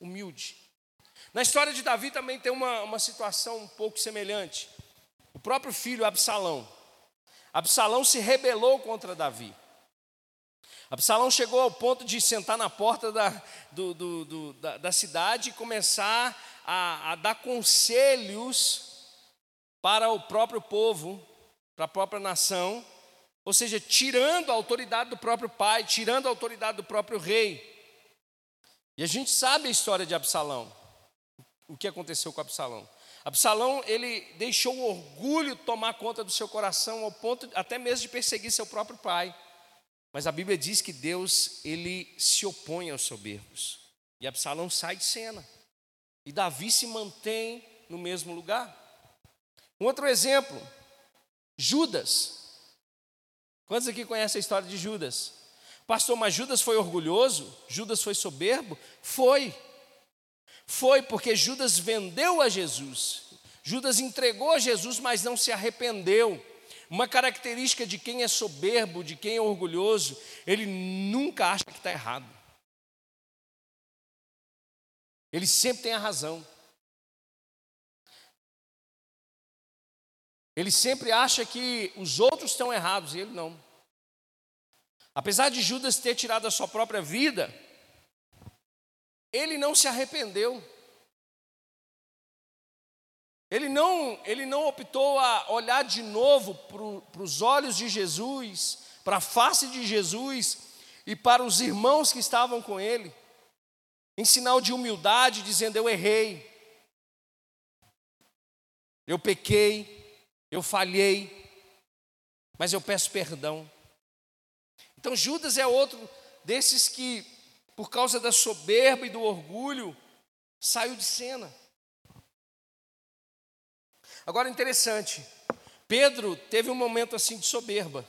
[0.00, 0.56] humilde.
[1.32, 4.68] Na história de Davi também tem uma, uma situação um pouco semelhante.
[5.32, 6.68] O próprio filho Absalão.
[7.52, 9.54] Absalão se rebelou contra Davi.
[10.90, 15.50] Absalão chegou ao ponto de sentar na porta da, do, do, do, da, da, cidade
[15.50, 19.08] e começar a, a dar conselhos
[19.82, 21.26] para o próprio povo,
[21.74, 22.84] para a própria nação,
[23.44, 27.74] ou seja, tirando a autoridade do próprio pai, tirando a autoridade do próprio rei.
[28.96, 30.72] E a gente sabe a história de Absalão,
[31.68, 32.88] o que aconteceu com Absalão.
[33.24, 38.08] Absalão, ele deixou o orgulho tomar conta do seu coração, ao ponto até mesmo de
[38.08, 39.34] perseguir seu próprio pai.
[40.16, 43.80] Mas a Bíblia diz que Deus, ele se opõe aos soberbos.
[44.18, 45.46] E Absalão sai de cena.
[46.24, 48.74] E Davi se mantém no mesmo lugar.
[49.78, 50.58] Um outro exemplo,
[51.58, 52.48] Judas.
[53.66, 55.34] Quantos aqui conhecem a história de Judas?
[55.86, 57.54] Pastor, mas Judas foi orgulhoso?
[57.68, 58.78] Judas foi soberbo?
[59.02, 59.54] Foi.
[60.66, 63.34] Foi porque Judas vendeu a Jesus.
[63.62, 66.42] Judas entregou a Jesus, mas não se arrependeu.
[66.88, 71.90] Uma característica de quem é soberbo, de quem é orgulhoso, ele nunca acha que está
[71.90, 72.26] errado.
[75.32, 76.46] Ele sempre tem a razão.
[80.54, 83.62] Ele sempre acha que os outros estão errados e ele não.
[85.14, 87.52] Apesar de Judas ter tirado a sua própria vida,
[89.32, 90.62] ele não se arrependeu.
[93.50, 96.54] Ele não, ele não optou a olhar de novo
[97.12, 100.58] para os olhos de Jesus, para a face de Jesus
[101.06, 103.14] e para os irmãos que estavam com ele,
[104.18, 106.50] em sinal de humildade, dizendo: Eu errei,
[109.06, 109.96] eu pequei,
[110.50, 111.48] eu falhei,
[112.58, 113.70] mas eu peço perdão.
[114.98, 116.10] Então Judas é outro
[116.44, 117.24] desses que,
[117.76, 119.96] por causa da soberba e do orgulho,
[120.58, 121.52] saiu de cena.
[124.26, 125.24] Agora interessante,
[125.86, 128.04] Pedro teve um momento assim de soberba.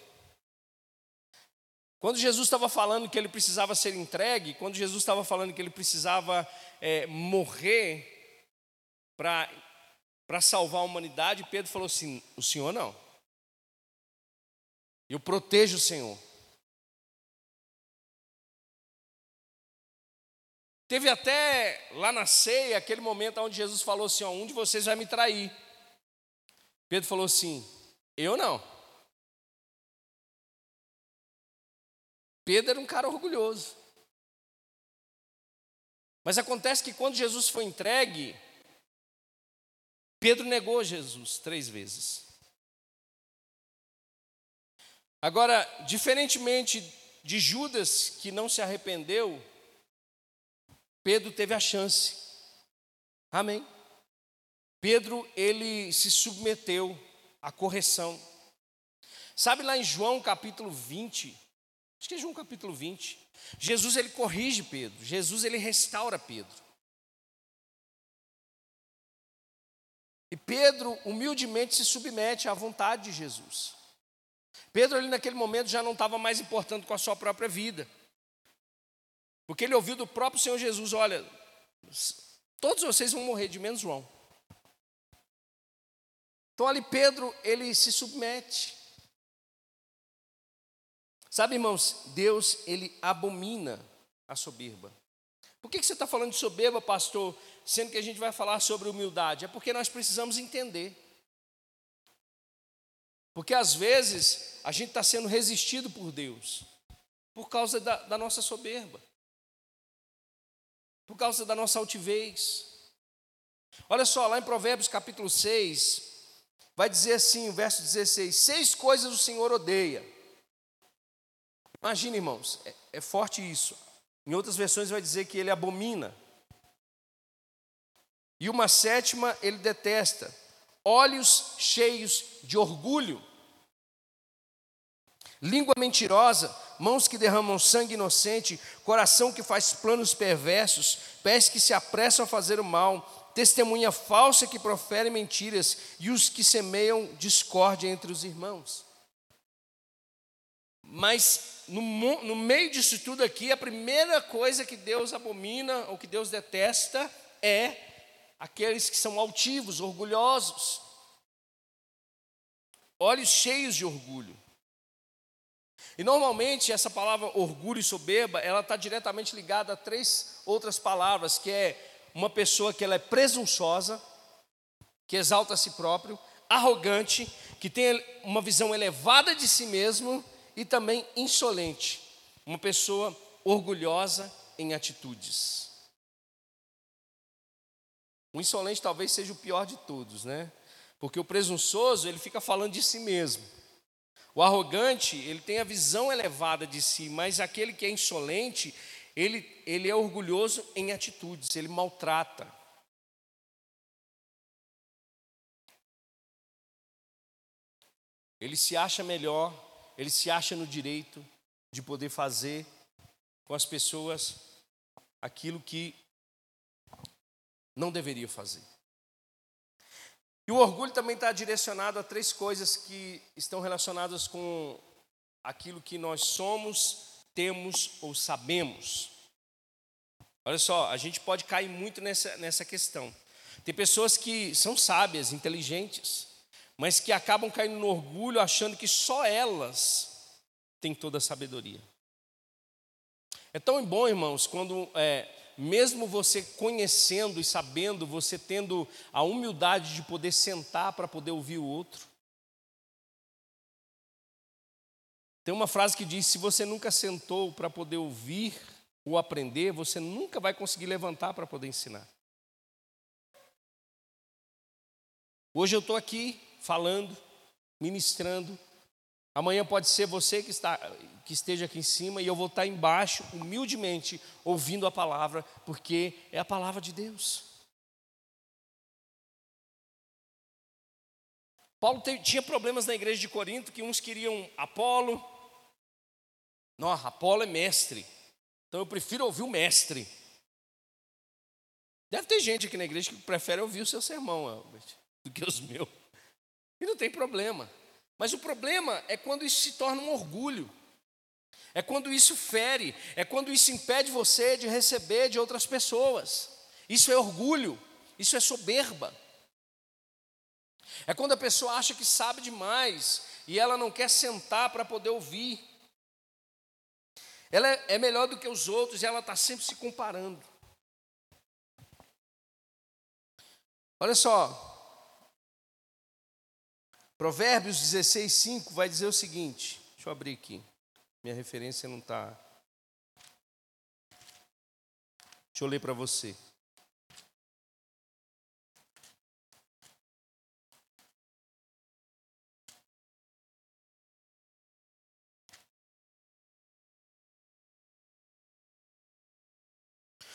[2.00, 5.70] Quando Jesus estava falando que ele precisava ser entregue, quando Jesus estava falando que ele
[5.70, 6.48] precisava
[6.82, 8.44] é, morrer
[9.16, 12.96] para salvar a humanidade, Pedro falou assim: O Senhor não.
[15.08, 16.18] Eu protejo o Senhor.
[20.88, 24.86] Teve até lá na ceia aquele momento onde Jesus falou assim: ó, um de vocês
[24.86, 25.52] vai me trair.
[26.90, 27.66] Pedro falou assim:
[28.16, 28.60] eu não.
[32.44, 33.76] Pedro era um cara orgulhoso.
[36.24, 38.36] Mas acontece que quando Jesus foi entregue,
[40.20, 42.26] Pedro negou Jesus três vezes.
[45.22, 46.82] Agora, diferentemente
[47.24, 49.42] de Judas, que não se arrependeu,
[51.04, 52.16] Pedro teve a chance.
[53.32, 53.66] Amém.
[54.80, 56.98] Pedro, ele se submeteu
[57.42, 58.20] à correção.
[59.36, 61.30] Sabe lá em João capítulo 20,
[62.00, 63.20] acho que é João capítulo 20,
[63.60, 66.68] Jesus ele corrige Pedro, Jesus ele restaura Pedro.
[70.30, 73.74] E Pedro humildemente se submete à vontade de Jesus.
[74.74, 77.88] Pedro ali naquele momento já não estava mais importando com a sua própria vida.
[79.46, 81.26] Porque ele ouviu do próprio Senhor Jesus: olha,
[82.60, 84.08] Todos vocês vão morrer, de menos João.
[86.58, 88.76] Então ali Pedro, ele se submete.
[91.30, 93.80] Sabe, irmãos, Deus, ele abomina
[94.28, 94.92] a soberba.
[95.62, 98.60] Por que, que você está falando de soberba, pastor, sendo que a gente vai falar
[98.60, 99.46] sobre humildade?
[99.46, 100.98] É porque nós precisamos entender.
[103.36, 106.64] Porque às vezes a gente está sendo resistido por Deus,
[107.36, 109.00] por causa da, da nossa soberba,
[111.06, 112.66] por causa da nossa altivez.
[113.88, 116.07] Olha só, lá em Provérbios capítulo 6,
[116.78, 120.06] vai dizer assim, o verso 16: Seis coisas o Senhor odeia.
[121.82, 123.76] Imagina, irmãos, é, é forte isso.
[124.26, 126.16] Em outras versões vai dizer que ele abomina.
[128.40, 130.34] E uma sétima ele detesta:
[130.86, 133.24] olhos cheios de orgulho,
[135.42, 141.74] língua mentirosa, mãos que derramam sangue inocente, coração que faz planos perversos, pés que se
[141.74, 147.88] apressam a fazer o mal, testemunha falsa que profere mentiras e os que semeiam discórdia
[147.88, 148.84] entre os irmãos.
[150.82, 151.80] Mas no,
[152.24, 157.12] no meio disso tudo aqui, a primeira coisa que Deus abomina ou que Deus detesta
[157.40, 157.78] é
[158.40, 160.82] aqueles que são altivos, orgulhosos,
[163.00, 164.36] olhos cheios de orgulho.
[165.96, 171.38] E normalmente essa palavra orgulho e soberba, ela está diretamente ligada a três outras palavras,
[171.38, 171.87] que é
[172.18, 174.02] uma pessoa que ela é presunçosa,
[175.06, 176.18] que exalta a si próprio,
[176.50, 180.26] arrogante, que tem uma visão elevada de si mesmo
[180.56, 182.02] e também insolente,
[182.44, 185.70] uma pessoa orgulhosa em atitudes.
[188.34, 190.52] O insolente talvez seja o pior de todos, né?
[191.00, 193.44] Porque o presunçoso, ele fica falando de si mesmo.
[194.34, 198.74] O arrogante, ele tem a visão elevada de si, mas aquele que é insolente,
[199.18, 202.48] ele, ele é orgulhoso em atitudes, ele maltrata.
[208.40, 209.52] Ele se acha melhor,
[209.98, 211.26] ele se acha no direito
[211.72, 212.64] de poder fazer
[213.44, 214.36] com as pessoas
[215.20, 215.96] aquilo que
[217.76, 218.62] não deveria fazer.
[220.46, 224.80] E o orgulho também está direcionado a três coisas que estão relacionadas com
[225.44, 229.12] aquilo que nós somos, temos ou sabemos.
[230.44, 233.14] Olha só, a gente pode cair muito nessa, nessa questão.
[233.64, 236.30] Tem pessoas que são sábias, inteligentes,
[236.76, 240.40] mas que acabam caindo no orgulho achando que só elas
[240.82, 241.80] têm toda a sabedoria.
[243.54, 249.94] É tão bom, irmãos, quando é, mesmo você conhecendo e sabendo, você tendo a humildade
[249.94, 252.07] de poder sentar para poder ouvir o outro.
[255.48, 258.54] Tem uma frase que diz: se você nunca sentou para poder ouvir
[259.06, 262.06] ou aprender, você nunca vai conseguir levantar para poder ensinar.
[265.54, 267.16] Hoje eu estou aqui falando,
[267.80, 268.60] ministrando,
[269.34, 270.78] Amanhã pode ser você que, está,
[271.24, 276.14] que esteja aqui em cima e eu vou estar embaixo, humildemente, ouvindo a palavra, porque
[276.30, 277.46] é a palavra de Deus.
[281.80, 285.37] Paulo tinha problemas na igreja de Corinto, que uns queriam Apolo.
[286.78, 288.06] Não, Apolo é mestre.
[288.68, 290.08] Então eu prefiro ouvir o mestre.
[292.10, 294.86] Deve ter gente aqui na igreja que prefere ouvir o seu sermão, Albert,
[295.24, 295.90] do que os meus.
[296.80, 297.70] E não tem problema.
[298.18, 300.70] Mas o problema é quando isso se torna um orgulho,
[301.74, 306.50] é quando isso fere, é quando isso impede você de receber de outras pessoas.
[306.90, 307.80] Isso é orgulho,
[308.18, 309.14] isso é soberba.
[311.06, 315.10] É quando a pessoa acha que sabe demais e ela não quer sentar para poder
[315.10, 315.60] ouvir.
[317.52, 320.44] Ela é melhor do que os outros e ela está sempre se comparando.
[324.00, 324.68] Olha só,
[327.18, 330.64] Provérbios 16, 5 vai dizer o seguinte: deixa eu abrir aqui,
[331.24, 332.30] minha referência não está.
[335.52, 336.36] Deixa eu ler para você.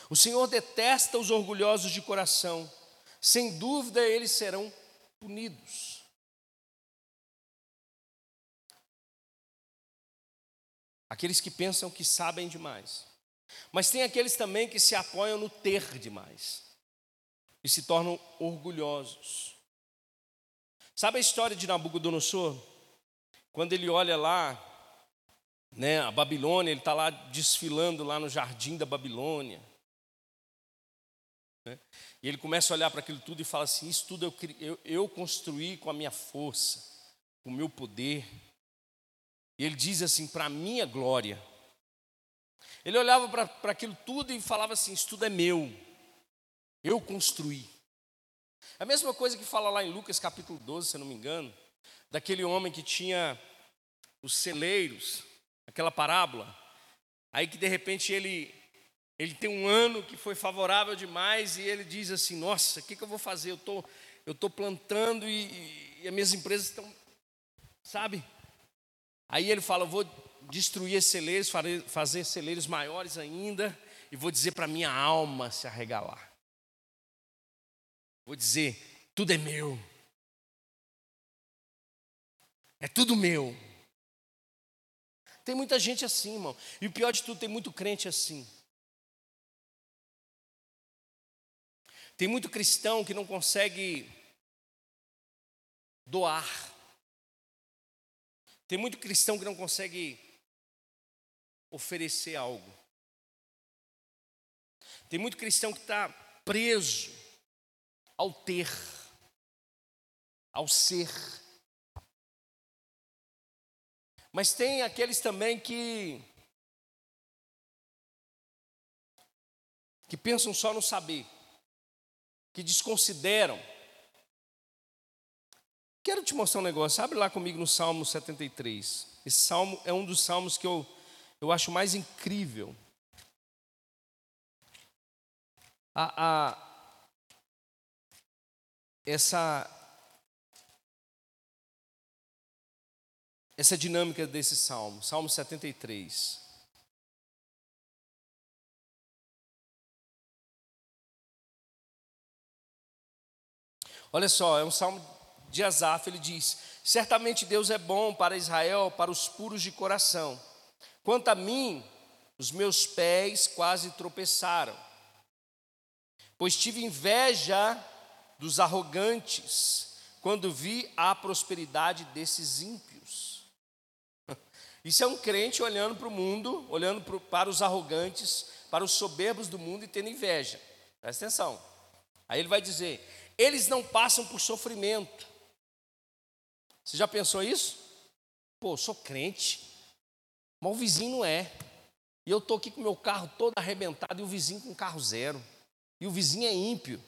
[0.09, 2.71] O Senhor detesta os orgulhosos de coração,
[3.21, 4.71] sem dúvida eles serão
[5.19, 6.03] punidos.
[11.13, 13.05] aqueles que pensam que sabem demais.
[13.71, 16.63] Mas tem aqueles também que se apoiam no ter demais
[17.63, 19.55] e se tornam orgulhosos.
[20.95, 22.59] Sabe a história de Nabucodonosor?
[23.51, 24.59] Quando ele olha lá,
[25.71, 29.61] né, a Babilônia, ele está lá desfilando lá no jardim da Babilônia.
[31.65, 31.79] Né?
[32.21, 34.79] E ele começa a olhar para aquilo tudo e fala assim: Isso tudo eu, eu,
[34.83, 36.83] eu construí com a minha força,
[37.43, 38.25] com o meu poder.
[39.57, 41.41] E ele diz assim: Para a minha glória.
[42.83, 45.71] Ele olhava para aquilo tudo e falava assim: Isso tudo é meu,
[46.83, 47.69] eu construí.
[48.79, 51.53] A mesma coisa que fala lá em Lucas capítulo 12, se eu não me engano,
[52.09, 53.39] daquele homem que tinha
[54.21, 55.23] os celeiros,
[55.67, 56.57] aquela parábola,
[57.31, 58.62] aí que de repente ele
[59.17, 62.95] ele tem um ano que foi favorável demais e ele diz assim: Nossa, o que,
[62.95, 63.51] que eu vou fazer?
[63.51, 63.79] Eu tô,
[64.19, 66.93] estou tô plantando e, e as minhas empresas estão,
[67.83, 68.23] sabe?
[69.29, 70.03] Aí ele fala: Vou
[70.49, 71.49] destruir celeiros,
[71.87, 73.77] fazer celeiros maiores ainda
[74.11, 76.33] e vou dizer para minha alma se arregalar.
[78.25, 79.79] Vou dizer: Tudo é meu.
[82.79, 83.55] É tudo meu.
[85.45, 86.57] Tem muita gente assim, irmão.
[86.81, 88.47] E o pior de tudo, tem muito crente assim.
[92.15, 94.09] Tem muito cristão que não consegue
[96.05, 96.47] doar.
[98.67, 100.19] Tem muito cristão que não consegue
[101.69, 102.73] oferecer algo.
[105.09, 106.09] Tem muito cristão que está
[106.45, 107.11] preso
[108.15, 108.67] ao ter,
[110.51, 111.09] ao ser.
[114.31, 116.21] Mas tem aqueles também que
[120.07, 121.25] que pensam só no saber
[122.53, 123.59] que desconsideram.
[126.03, 129.07] Quero te mostrar um negócio, abre lá comigo no Salmo 73.
[129.25, 130.85] Esse salmo é um dos salmos que eu,
[131.41, 132.75] eu acho mais incrível.
[135.95, 136.93] A, a,
[139.05, 139.69] essa,
[143.55, 146.42] essa dinâmica desse salmo, Salmo 73.
[154.15, 155.03] Olha só, é um salmo
[155.49, 160.39] de Asaf, ele diz: Certamente Deus é bom para Israel, para os puros de coração.
[161.03, 161.83] Quanto a mim,
[162.37, 164.77] os meus pés quase tropeçaram,
[166.37, 167.75] pois tive inveja
[168.37, 173.45] dos arrogantes quando vi a prosperidade desses ímpios.
[174.85, 179.47] Isso é um crente olhando para o mundo, olhando para os arrogantes, para os soberbos
[179.47, 180.61] do mundo e tendo inveja.
[181.01, 181.59] Presta atenção.
[182.29, 185.27] Aí ele vai dizer: eles não passam por sofrimento.
[186.83, 187.77] Você já pensou isso?
[188.59, 189.61] Pô, sou crente,
[190.59, 191.51] mas o vizinho não é.
[192.25, 195.43] E eu estou aqui com meu carro todo arrebentado e o vizinho com carro zero.
[195.99, 197.01] E o vizinho é ímpio.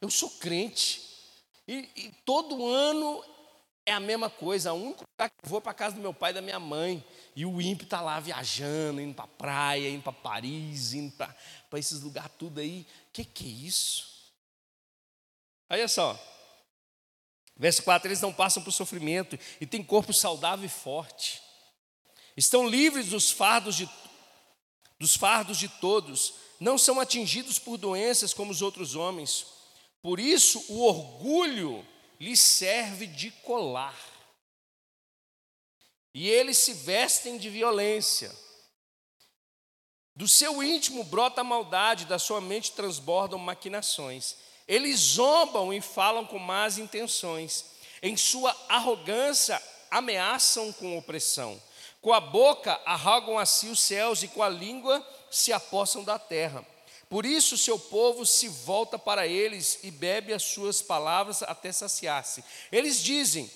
[0.00, 1.02] Eu sou crente.
[1.66, 3.24] E, e todo ano
[3.86, 4.72] é a mesma coisa.
[4.72, 6.60] O único lugar que eu vou é para casa do meu pai e da minha
[6.60, 7.04] mãe.
[7.34, 11.34] E o ímpio está lá viajando, indo para a praia, indo para Paris, indo para
[11.78, 12.86] esses lugares tudo aí.
[13.08, 14.13] O que, que é isso?
[15.68, 16.18] Olha só.
[17.56, 21.42] Verso 4: Eles não passam por sofrimento e têm corpo saudável e forte.
[22.36, 23.88] Estão livres dos fardos de,
[24.98, 26.34] dos fardos de todos.
[26.60, 29.46] Não são atingidos por doenças como os outros homens.
[30.02, 31.86] Por isso, o orgulho
[32.20, 33.98] lhes serve de colar.
[36.12, 38.34] E eles se vestem de violência.
[40.14, 44.36] Do seu íntimo brota a maldade, da sua mente transbordam maquinações.
[44.66, 47.64] Eles zombam e falam com más intenções.
[48.02, 49.60] Em sua arrogância,
[49.90, 51.60] ameaçam com opressão.
[52.00, 56.18] Com a boca, arrogam a si os céus e com a língua se apossam da
[56.18, 56.66] terra.
[57.08, 62.42] Por isso, seu povo se volta para eles e bebe as suas palavras até saciar-se.
[62.72, 63.50] Eles dizem: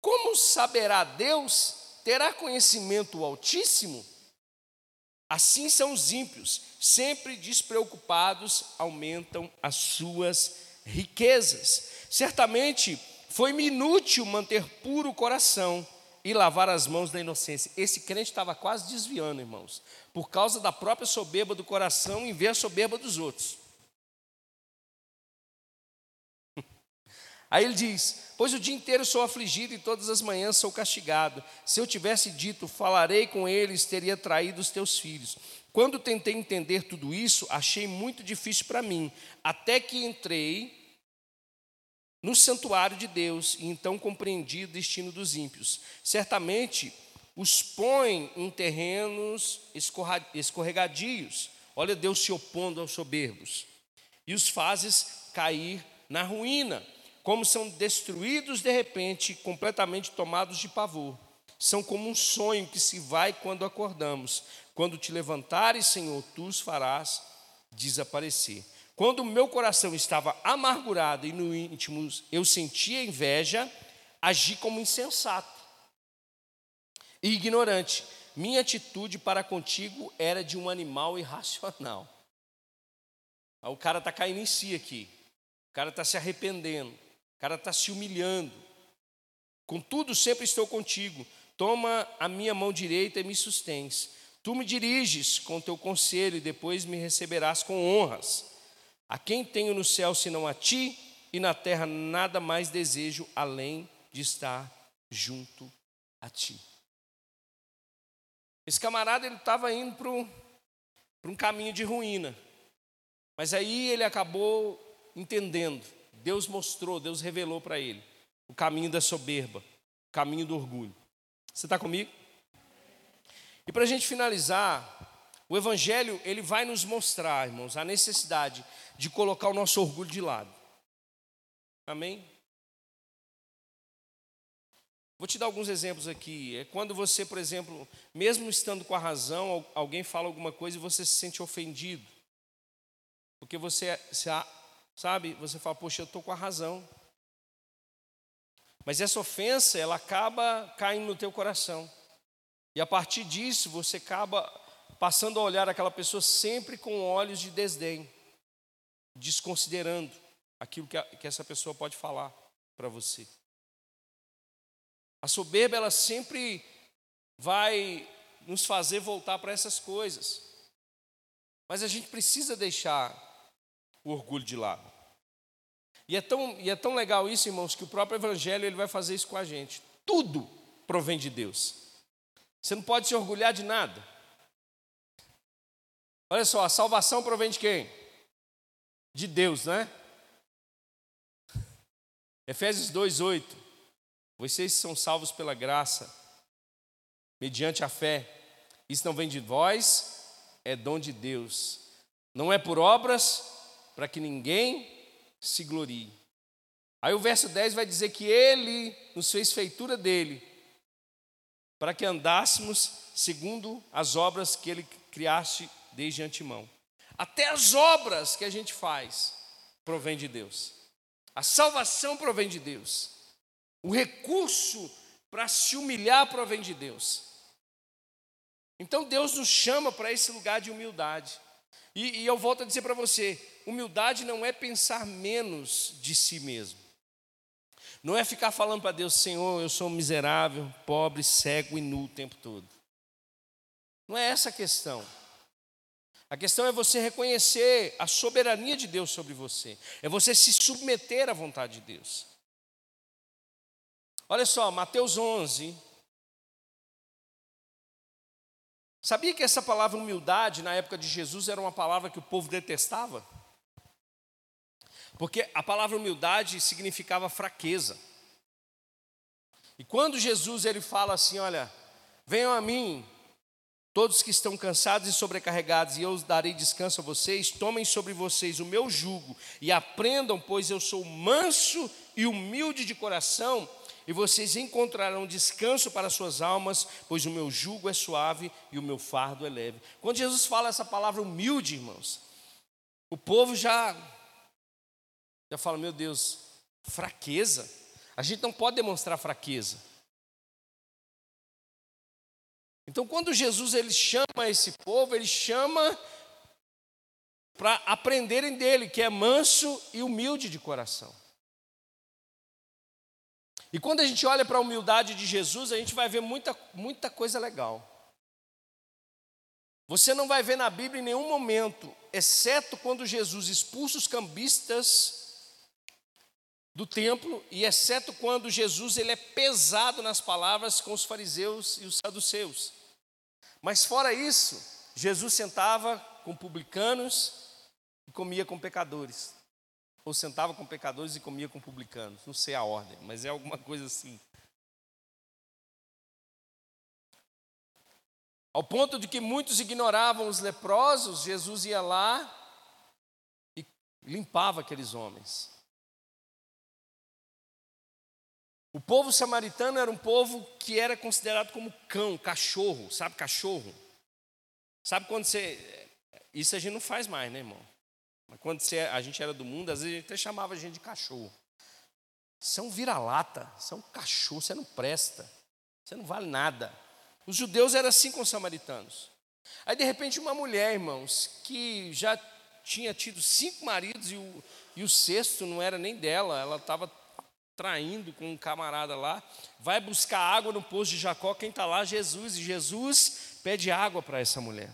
[0.00, 1.76] Como saberá Deus?
[2.02, 4.04] Terá conhecimento o Altíssimo?
[5.28, 11.88] Assim são os ímpios, sempre despreocupados, aumentam as suas riquezas.
[12.10, 12.98] Certamente
[13.30, 15.86] foi-me inútil manter puro o coração
[16.22, 17.70] e lavar as mãos da inocência.
[17.76, 22.48] Esse crente estava quase desviando, irmãos, por causa da própria soberba do coração em ver
[22.48, 23.63] a soberba dos outros.
[27.50, 31.42] Aí ele diz: Pois o dia inteiro sou afligido e todas as manhãs sou castigado.
[31.64, 35.36] Se eu tivesse dito, falarei com eles, teria traído os teus filhos.
[35.72, 39.10] Quando tentei entender tudo isso, achei muito difícil para mim,
[39.42, 40.84] até que entrei
[42.22, 45.80] no santuário de Deus e então compreendi o destino dos ímpios.
[46.02, 46.92] Certamente
[47.36, 49.60] os põe em terrenos
[50.32, 51.50] escorregadios.
[51.76, 53.66] Olha Deus se opondo aos soberbos.
[54.26, 56.82] E os fazes cair na ruína
[57.24, 61.18] como são destruídos de repente, completamente tomados de pavor.
[61.58, 64.44] São como um sonho que se vai quando acordamos.
[64.74, 67.22] Quando te levantares, Senhor, tu os farás
[67.72, 68.62] desaparecer.
[68.94, 73.72] Quando o meu coração estava amargurado e no íntimo eu sentia inveja,
[74.20, 75.64] agi como insensato
[77.22, 78.04] e ignorante.
[78.36, 82.06] Minha atitude para contigo era de um animal irracional.
[83.62, 85.08] O cara está caindo em si aqui.
[85.70, 87.03] O cara está se arrependendo.
[87.44, 88.50] Cara está se humilhando.
[89.66, 91.26] Contudo, sempre estou contigo.
[91.58, 94.12] Toma a minha mão direita e me sustens.
[94.42, 98.46] Tu me diriges com teu conselho e depois me receberás com honras.
[99.06, 100.98] A quem tenho no céu senão a ti,
[101.34, 104.72] e na terra nada mais desejo além de estar
[105.10, 105.70] junto
[106.22, 106.58] a ti.
[108.66, 112.34] Esse camarada ele estava indo para um caminho de ruína.
[113.36, 115.84] Mas aí ele acabou entendendo.
[116.24, 118.02] Deus mostrou, Deus revelou para ele
[118.48, 120.96] o caminho da soberba, o caminho do orgulho.
[121.52, 122.10] Você está comigo?
[123.66, 128.64] E para a gente finalizar, o Evangelho ele vai nos mostrar, irmãos, a necessidade
[128.96, 130.52] de colocar o nosso orgulho de lado.
[131.86, 132.24] Amém?
[135.18, 136.56] Vou te dar alguns exemplos aqui.
[136.56, 140.80] É quando você, por exemplo, mesmo estando com a razão, alguém fala alguma coisa e
[140.80, 142.06] você se sente ofendido.
[143.38, 144.00] Porque você,
[144.94, 146.86] sabe, você fala, poxa, eu estou com a razão.
[148.84, 151.90] Mas essa ofensa, ela acaba caindo no teu coração.
[152.74, 154.42] E a partir disso, você acaba
[154.98, 158.10] passando a olhar aquela pessoa sempre com olhos de desdém,
[159.16, 160.14] desconsiderando
[160.60, 162.32] aquilo que, a, que essa pessoa pode falar
[162.76, 163.26] para você.
[165.22, 166.64] A soberba, ela sempre
[167.38, 168.08] vai
[168.42, 170.42] nos fazer voltar para essas coisas.
[171.68, 173.12] Mas a gente precisa deixar
[174.04, 174.92] o orgulho de lado.
[176.06, 178.86] E é tão, e é tão legal isso, irmãos, que o próprio Evangelho ele vai
[178.86, 179.82] fazer isso com a gente.
[180.04, 180.46] Tudo
[180.86, 181.84] provém de Deus.
[182.60, 184.06] Você não pode se orgulhar de nada.
[186.28, 187.90] Olha só, a salvação provém de quem?
[189.14, 189.88] De Deus, né?
[192.46, 193.44] Efésios 2:8.
[194.36, 196.12] Vocês são salvos pela graça,
[197.40, 198.28] mediante a fé.
[198.88, 200.28] Isso não vem de vós,
[200.64, 201.80] é dom de Deus.
[202.34, 203.53] Não é por obras,
[203.94, 204.90] para que ninguém
[205.40, 206.12] se glorie.
[207.00, 210.42] Aí o verso 10 vai dizer que ele nos fez feitura dele,
[211.78, 216.68] para que andássemos segundo as obras que ele criaste desde antemão.
[217.16, 219.34] Até as obras que a gente faz
[219.84, 220.72] provém de Deus.
[221.34, 223.10] A salvação provém de Deus.
[223.82, 224.90] O recurso
[225.30, 227.24] para se humilhar provém de Deus.
[228.78, 231.38] Então Deus nos chama para esse lugar de humildade.
[231.94, 236.40] E, e eu volto a dizer para você: humildade não é pensar menos de si
[236.40, 236.78] mesmo.
[238.02, 242.08] Não é ficar falando para Deus, Senhor, eu sou miserável, pobre, cego e nu o
[242.08, 242.68] tempo todo.
[244.06, 245.04] Não é essa a questão.
[246.28, 251.28] A questão é você reconhecer a soberania de Deus sobre você, é você se submeter
[251.28, 252.26] à vontade de Deus.
[254.28, 255.76] Olha só, Mateus 11.
[259.04, 262.48] Sabia que essa palavra humildade, na época de Jesus, era uma palavra que o povo
[262.48, 263.22] detestava?
[265.18, 267.98] Porque a palavra humildade significava fraqueza.
[269.78, 271.70] E quando Jesus ele fala assim, olha,
[272.26, 273.04] venham a mim,
[273.92, 278.58] todos que estão cansados e sobrecarregados, e eu darei descanso a vocês, tomem sobre vocês
[278.58, 283.68] o meu jugo e aprendam, pois eu sou manso e humilde de coração,
[284.06, 288.82] e vocês encontrarão descanso para suas almas, pois o meu jugo é suave e o
[288.82, 289.80] meu fardo é leve.
[290.00, 292.20] Quando Jesus fala essa palavra humilde, irmãos,
[293.10, 293.96] o povo já
[295.50, 296.38] já fala, meu Deus,
[296.82, 297.70] fraqueza.
[298.16, 299.78] A gente não pode demonstrar fraqueza.
[302.86, 305.98] Então, quando Jesus ele chama esse povo, ele chama
[307.56, 311.14] para aprenderem dele, que é manso e humilde de coração.
[313.74, 316.56] E quando a gente olha para a humildade de Jesus, a gente vai ver muita,
[316.72, 318.14] muita coisa legal.
[319.88, 325.66] Você não vai ver na Bíblia em nenhum momento, exceto quando Jesus expulsa os cambistas
[326.72, 331.86] do templo e exceto quando Jesus ele é pesado nas palavras com os fariseus e
[331.86, 332.72] os saduceus.
[333.60, 334.62] Mas fora isso,
[334.94, 337.32] Jesus sentava com publicanos
[338.06, 339.34] e comia com pecadores
[340.04, 342.24] ou sentava com pecadores e comia com publicanos.
[342.26, 344.20] Não sei a ordem, mas é alguma coisa assim.
[348.52, 352.22] Ao ponto de que muitos ignoravam os leprosos, Jesus ia lá
[353.56, 353.66] e
[354.02, 355.52] limpava aqueles homens.
[358.72, 363.74] O povo samaritano era um povo que era considerado como cão, cachorro, sabe cachorro?
[364.82, 365.90] Sabe quando você.
[366.32, 367.73] Isso a gente não faz mais, né, irmão?
[368.40, 368.60] Quando
[368.92, 371.32] a gente era do mundo, às vezes a gente até chamava a gente de cachorro.
[372.38, 375.30] Você é vira-lata, você é cachorro, você não presta,
[375.84, 376.72] você não vale nada.
[377.26, 379.10] Os judeus eram assim com os samaritanos.
[379.64, 382.18] Aí, de repente, uma mulher, irmãos, que já
[382.62, 384.44] tinha tido cinco maridos e o,
[384.76, 386.90] e o sexto não era nem dela, ela estava
[387.56, 389.22] traindo com um camarada lá,
[389.60, 391.84] vai buscar água no poço de Jacó, quem está lá?
[391.84, 394.70] Jesus, e Jesus pede água para essa mulher.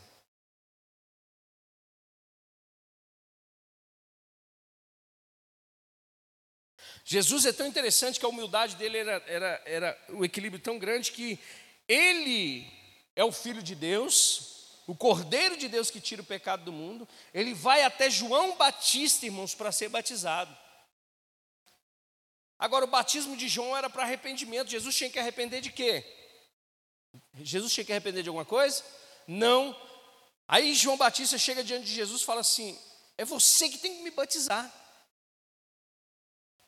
[7.11, 11.11] Jesus é tão interessante que a humildade dele era, era, era o equilíbrio tão grande
[11.11, 11.41] que
[11.89, 12.65] ele
[13.17, 17.09] é o Filho de Deus, o Cordeiro de Deus que tira o pecado do mundo,
[17.35, 20.57] ele vai até João Batista, irmãos, para ser batizado.
[22.57, 24.71] Agora, o batismo de João era para arrependimento.
[24.71, 26.07] Jesus tinha que arrepender de quê?
[27.43, 28.85] Jesus tinha que arrepender de alguma coisa?
[29.27, 29.75] Não.
[30.47, 32.79] Aí João Batista chega diante de Jesus e fala assim:
[33.19, 34.80] É você que tem que me batizar.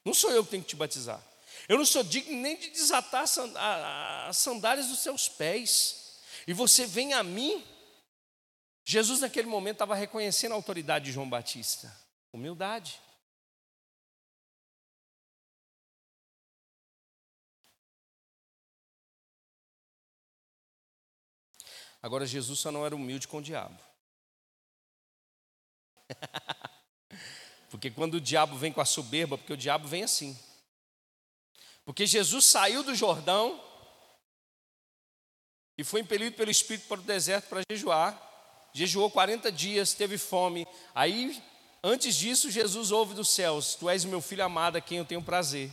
[0.04, 1.22] Não sou eu que tenho que te batizar.
[1.68, 6.20] Eu não sou digno nem de desatar as sandálias dos seus pés.
[6.46, 7.64] E você vem a mim.
[8.84, 11.94] Jesus, naquele momento, estava reconhecendo a autoridade de João Batista.
[12.32, 13.00] Humildade.
[22.02, 23.80] Agora, Jesus só não era humilde com o diabo.
[27.72, 30.38] porque quando o diabo vem com a soberba, porque o diabo vem assim.
[31.86, 33.58] Porque Jesus saiu do Jordão
[35.78, 38.68] e foi impelido pelo Espírito para o deserto para jejuar.
[38.74, 40.66] Jejuou 40 dias, teve fome.
[40.94, 41.42] Aí,
[41.82, 45.06] antes disso, Jesus ouve dos céus: Tu és o meu filho amado, a quem eu
[45.06, 45.72] tenho prazer.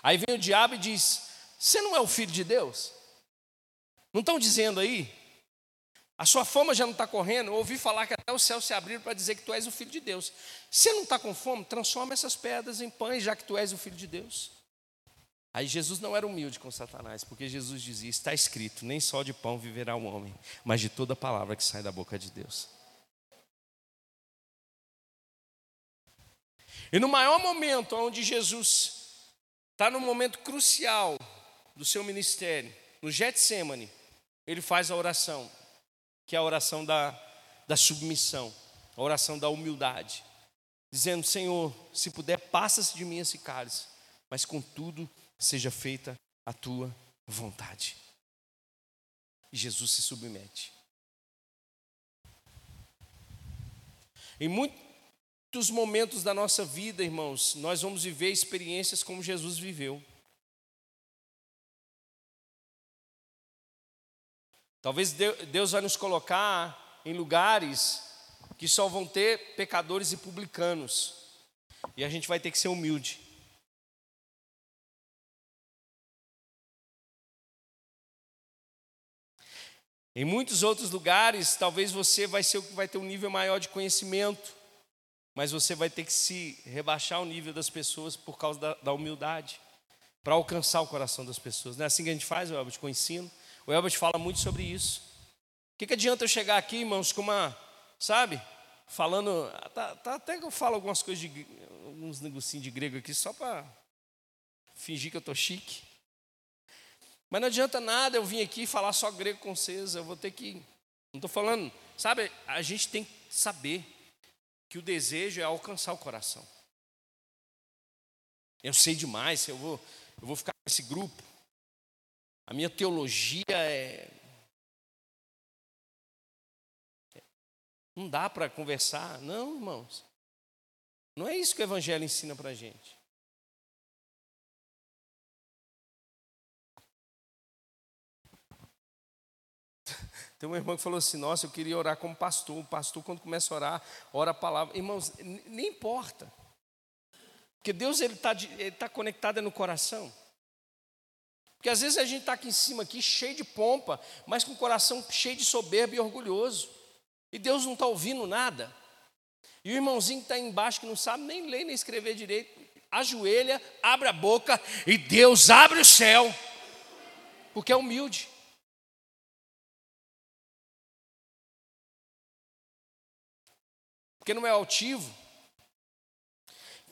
[0.00, 1.22] Aí vem o diabo e diz:
[1.58, 2.92] Você não é o filho de Deus?
[4.12, 5.12] Não estão dizendo aí
[6.22, 7.52] a sua fama já não está correndo.
[7.52, 9.90] Ouvi falar que até os céus se abriram para dizer que tu és o filho
[9.90, 10.32] de Deus.
[10.70, 13.76] Se não está com fome, transforma essas pedras em pães, já que tu és o
[13.76, 14.52] filho de Deus.
[15.52, 19.32] Aí Jesus não era humilde com Satanás, porque Jesus dizia: está escrito, nem só de
[19.32, 20.32] pão viverá o homem,
[20.64, 22.68] mas de toda palavra que sai da boca de Deus.
[26.92, 29.32] E no maior momento, onde Jesus
[29.72, 31.18] está no momento crucial
[31.74, 33.90] do seu ministério, no Getsemane,
[34.46, 35.50] ele faz a oração
[36.26, 37.10] que é a oração da,
[37.66, 38.54] da submissão,
[38.96, 40.24] a oração da humildade,
[40.90, 43.86] dizendo: Senhor, se puder, passa-se de mim esse cálice,
[44.30, 45.08] mas contudo
[45.38, 46.14] seja feita
[46.46, 46.94] a tua
[47.26, 47.96] vontade.
[49.52, 50.72] E Jesus se submete.
[54.40, 60.02] Em muitos momentos da nossa vida, irmãos, nós vamos viver experiências como Jesus viveu.
[64.82, 68.02] Talvez Deus vai nos colocar em lugares
[68.58, 71.14] que só vão ter pecadores e publicanos.
[71.96, 73.20] E a gente vai ter que ser humilde.
[80.14, 83.58] Em muitos outros lugares, talvez você vai ser o que vai ter um nível maior
[83.58, 84.52] de conhecimento,
[85.34, 88.92] mas você vai ter que se rebaixar o nível das pessoas por causa da, da
[88.92, 89.58] humildade,
[90.22, 91.76] para alcançar o coração das pessoas.
[91.76, 93.30] Não é assim que a gente faz, Elbert, com o ensino?
[93.66, 95.00] O Elbert fala muito sobre isso.
[95.74, 97.56] O que, que adianta eu chegar aqui, irmãos, com uma,
[97.98, 98.40] sabe,
[98.86, 101.46] falando, tá, tá, até que eu falo algumas coisas, de,
[101.86, 103.64] alguns negocinhos de grego aqui, só para
[104.74, 105.82] fingir que eu estou chique.
[107.30, 110.30] Mas não adianta nada eu vir aqui falar só grego com vocês, eu vou ter
[110.30, 110.54] que.
[111.12, 113.84] Não estou falando, sabe, a gente tem que saber
[114.68, 116.46] que o desejo é alcançar o coração.
[118.62, 119.80] Eu sei demais, eu vou,
[120.20, 121.22] eu vou ficar nesse grupo.
[122.52, 124.10] A minha teologia é.
[127.96, 129.18] Não dá para conversar.
[129.22, 130.04] Não, irmãos.
[131.16, 132.94] Não é isso que o Evangelho ensina para a gente.
[140.38, 142.58] Tem uma irmã que falou assim: Nossa, eu queria orar como pastor.
[142.58, 143.82] O pastor, quando começa a orar,
[144.12, 144.76] ora a palavra.
[144.76, 146.30] Irmãos, nem importa.
[147.56, 148.34] Porque Deus está
[148.78, 150.12] tá conectado no coração.
[151.62, 154.50] Porque às vezes a gente está aqui em cima, aqui, cheio de pompa, mas com
[154.50, 156.68] o coração cheio de soberba e orgulhoso.
[157.30, 158.74] E Deus não está ouvindo nada.
[159.64, 162.60] E o irmãozinho que está embaixo, que não sabe nem ler nem escrever direito,
[162.90, 166.34] ajoelha, abre a boca e Deus abre o céu.
[167.54, 168.28] Porque é humilde.
[174.18, 175.14] Porque não é altivo.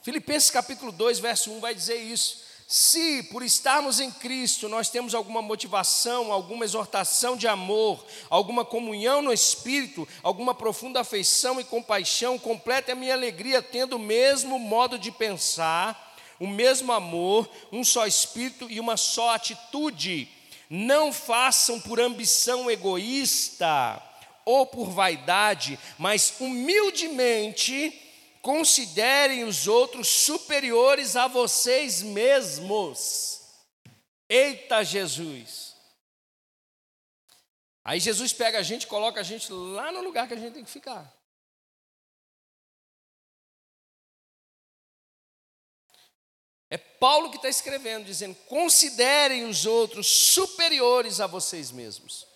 [0.04, 2.49] Filipenses capítulo 2, verso 1 vai dizer isso.
[2.72, 9.20] Se por estarmos em Cristo nós temos alguma motivação, alguma exortação de amor, alguma comunhão
[9.20, 15.00] no Espírito, alguma profunda afeição e compaixão, complete a minha alegria tendo o mesmo modo
[15.00, 20.28] de pensar, o mesmo amor, um só Espírito e uma só atitude.
[20.70, 24.00] Não façam por ambição egoísta
[24.44, 28.09] ou por vaidade, mas humildemente
[28.42, 33.40] considerem os outros superiores a vocês mesmos.
[34.28, 35.70] Eita Jesus!
[37.84, 40.64] Aí Jesus pega a gente, coloca a gente lá no lugar que a gente tem
[40.64, 41.12] que ficar.
[46.70, 52.29] É Paulo que está escrevendo, dizendo: considerem os outros superiores a vocês mesmos.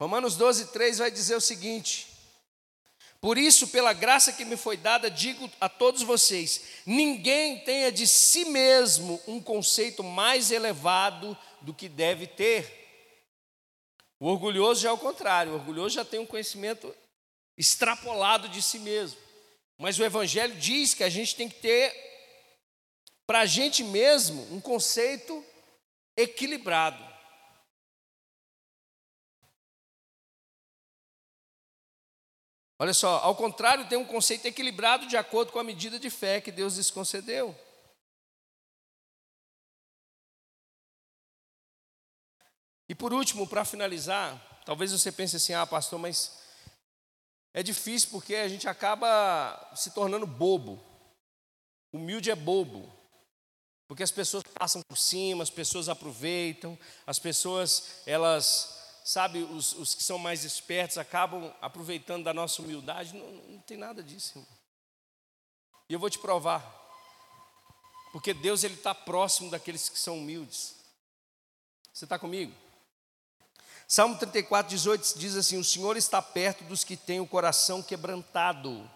[0.00, 2.06] Romanos 12, 3 vai dizer o seguinte:
[3.20, 8.06] Por isso, pela graça que me foi dada, digo a todos vocês: ninguém tenha de
[8.06, 12.84] si mesmo um conceito mais elevado do que deve ter.
[14.20, 16.94] O orgulhoso já é o contrário, o orgulhoso já tem um conhecimento
[17.56, 19.18] extrapolado de si mesmo.
[19.78, 21.94] Mas o Evangelho diz que a gente tem que ter,
[23.26, 25.44] para a gente mesmo, um conceito
[26.16, 27.15] equilibrado.
[32.78, 36.40] Olha só, ao contrário, tem um conceito equilibrado de acordo com a medida de fé
[36.40, 37.58] que Deus lhes concedeu.
[42.88, 46.38] E por último, para finalizar, talvez você pense assim: ah, pastor, mas
[47.54, 50.78] é difícil porque a gente acaba se tornando bobo.
[51.92, 52.92] Humilde é bobo.
[53.88, 58.75] Porque as pessoas passam por cima, as pessoas aproveitam, as pessoas, elas
[59.06, 63.14] sabe, os, os que são mais espertos acabam aproveitando da nossa humildade.
[63.14, 64.48] Não, não tem nada disso, irmão.
[65.88, 66.60] E eu vou te provar.
[68.10, 70.74] Porque Deus ele está próximo daqueles que são humildes.
[71.92, 72.52] Você está comigo?
[73.86, 78.90] Salmo 34, 18 diz assim: O Senhor está perto dos que têm o coração quebrantado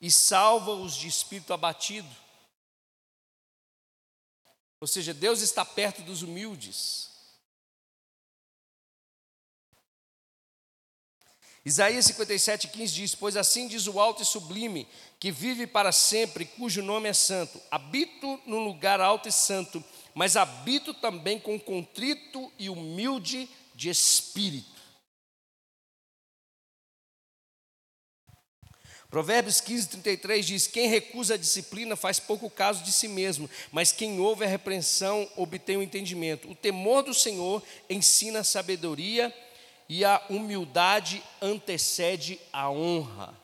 [0.00, 2.08] e salva-os de espírito abatido.
[4.80, 7.07] Ou seja, Deus está perto dos humildes.
[11.68, 14.88] Isaías 57, 15 diz: Pois assim diz o alto e sublime,
[15.20, 17.60] que vive para sempre, cujo nome é santo.
[17.70, 24.78] Habito no lugar alto e santo, mas habito também com contrito e humilde de espírito.
[29.10, 33.92] Provérbios 15, 33 diz: Quem recusa a disciplina faz pouco caso de si mesmo, mas
[33.92, 36.50] quem ouve a repreensão obtém o entendimento.
[36.50, 39.34] O temor do Senhor ensina a sabedoria
[39.88, 43.34] e a humildade antecede a honra.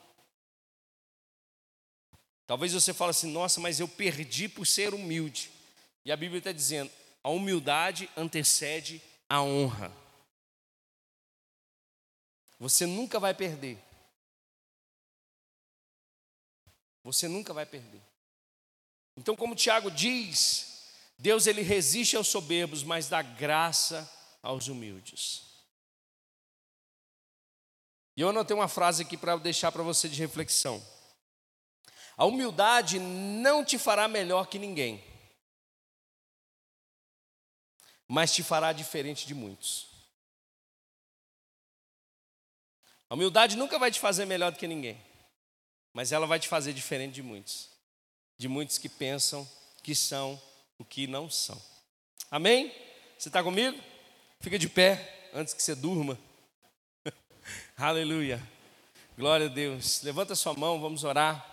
[2.46, 5.50] Talvez você fale assim, nossa, mas eu perdi por ser humilde.
[6.04, 6.90] E a Bíblia está dizendo,
[7.22, 9.90] a humildade antecede a honra.
[12.60, 13.78] Você nunca vai perder.
[17.02, 18.02] Você nunca vai perder.
[19.16, 24.10] Então, como Tiago diz, Deus ele resiste aos soberbos, mas dá graça
[24.42, 25.53] aos humildes.
[28.16, 30.84] E eu anotei uma frase aqui para deixar para você de reflexão.
[32.16, 35.02] A humildade não te fará melhor que ninguém,
[38.06, 39.88] mas te fará diferente de muitos.
[43.10, 45.00] A humildade nunca vai te fazer melhor do que ninguém,
[45.92, 47.70] mas ela vai te fazer diferente de muitos.
[48.36, 49.48] De muitos que pensam
[49.82, 50.40] que são
[50.78, 51.60] o que não são.
[52.30, 52.72] Amém?
[53.18, 53.80] Você está comigo?
[54.40, 56.18] Fica de pé antes que você durma.
[57.76, 58.40] Aleluia.
[59.18, 60.00] Glória a Deus.
[60.02, 61.44] Levanta sua mão, vamos orar.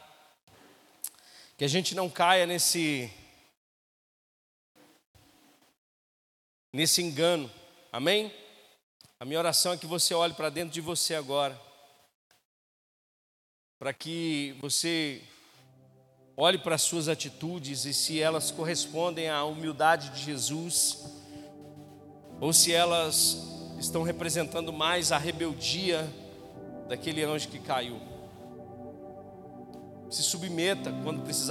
[1.57, 3.11] Que a gente não caia nesse
[6.71, 7.49] nesse engano.
[7.91, 8.31] Amém?
[9.19, 11.59] A minha oração é que você olhe para dentro de você agora.
[13.79, 15.23] Para que você
[16.37, 20.99] olhe para as suas atitudes e se elas correspondem à humildade de Jesus
[22.39, 26.07] ou se elas estão representando mais a rebeldia
[26.87, 27.99] daquele anjo que caiu.
[30.09, 31.49] Se submeta quando precisar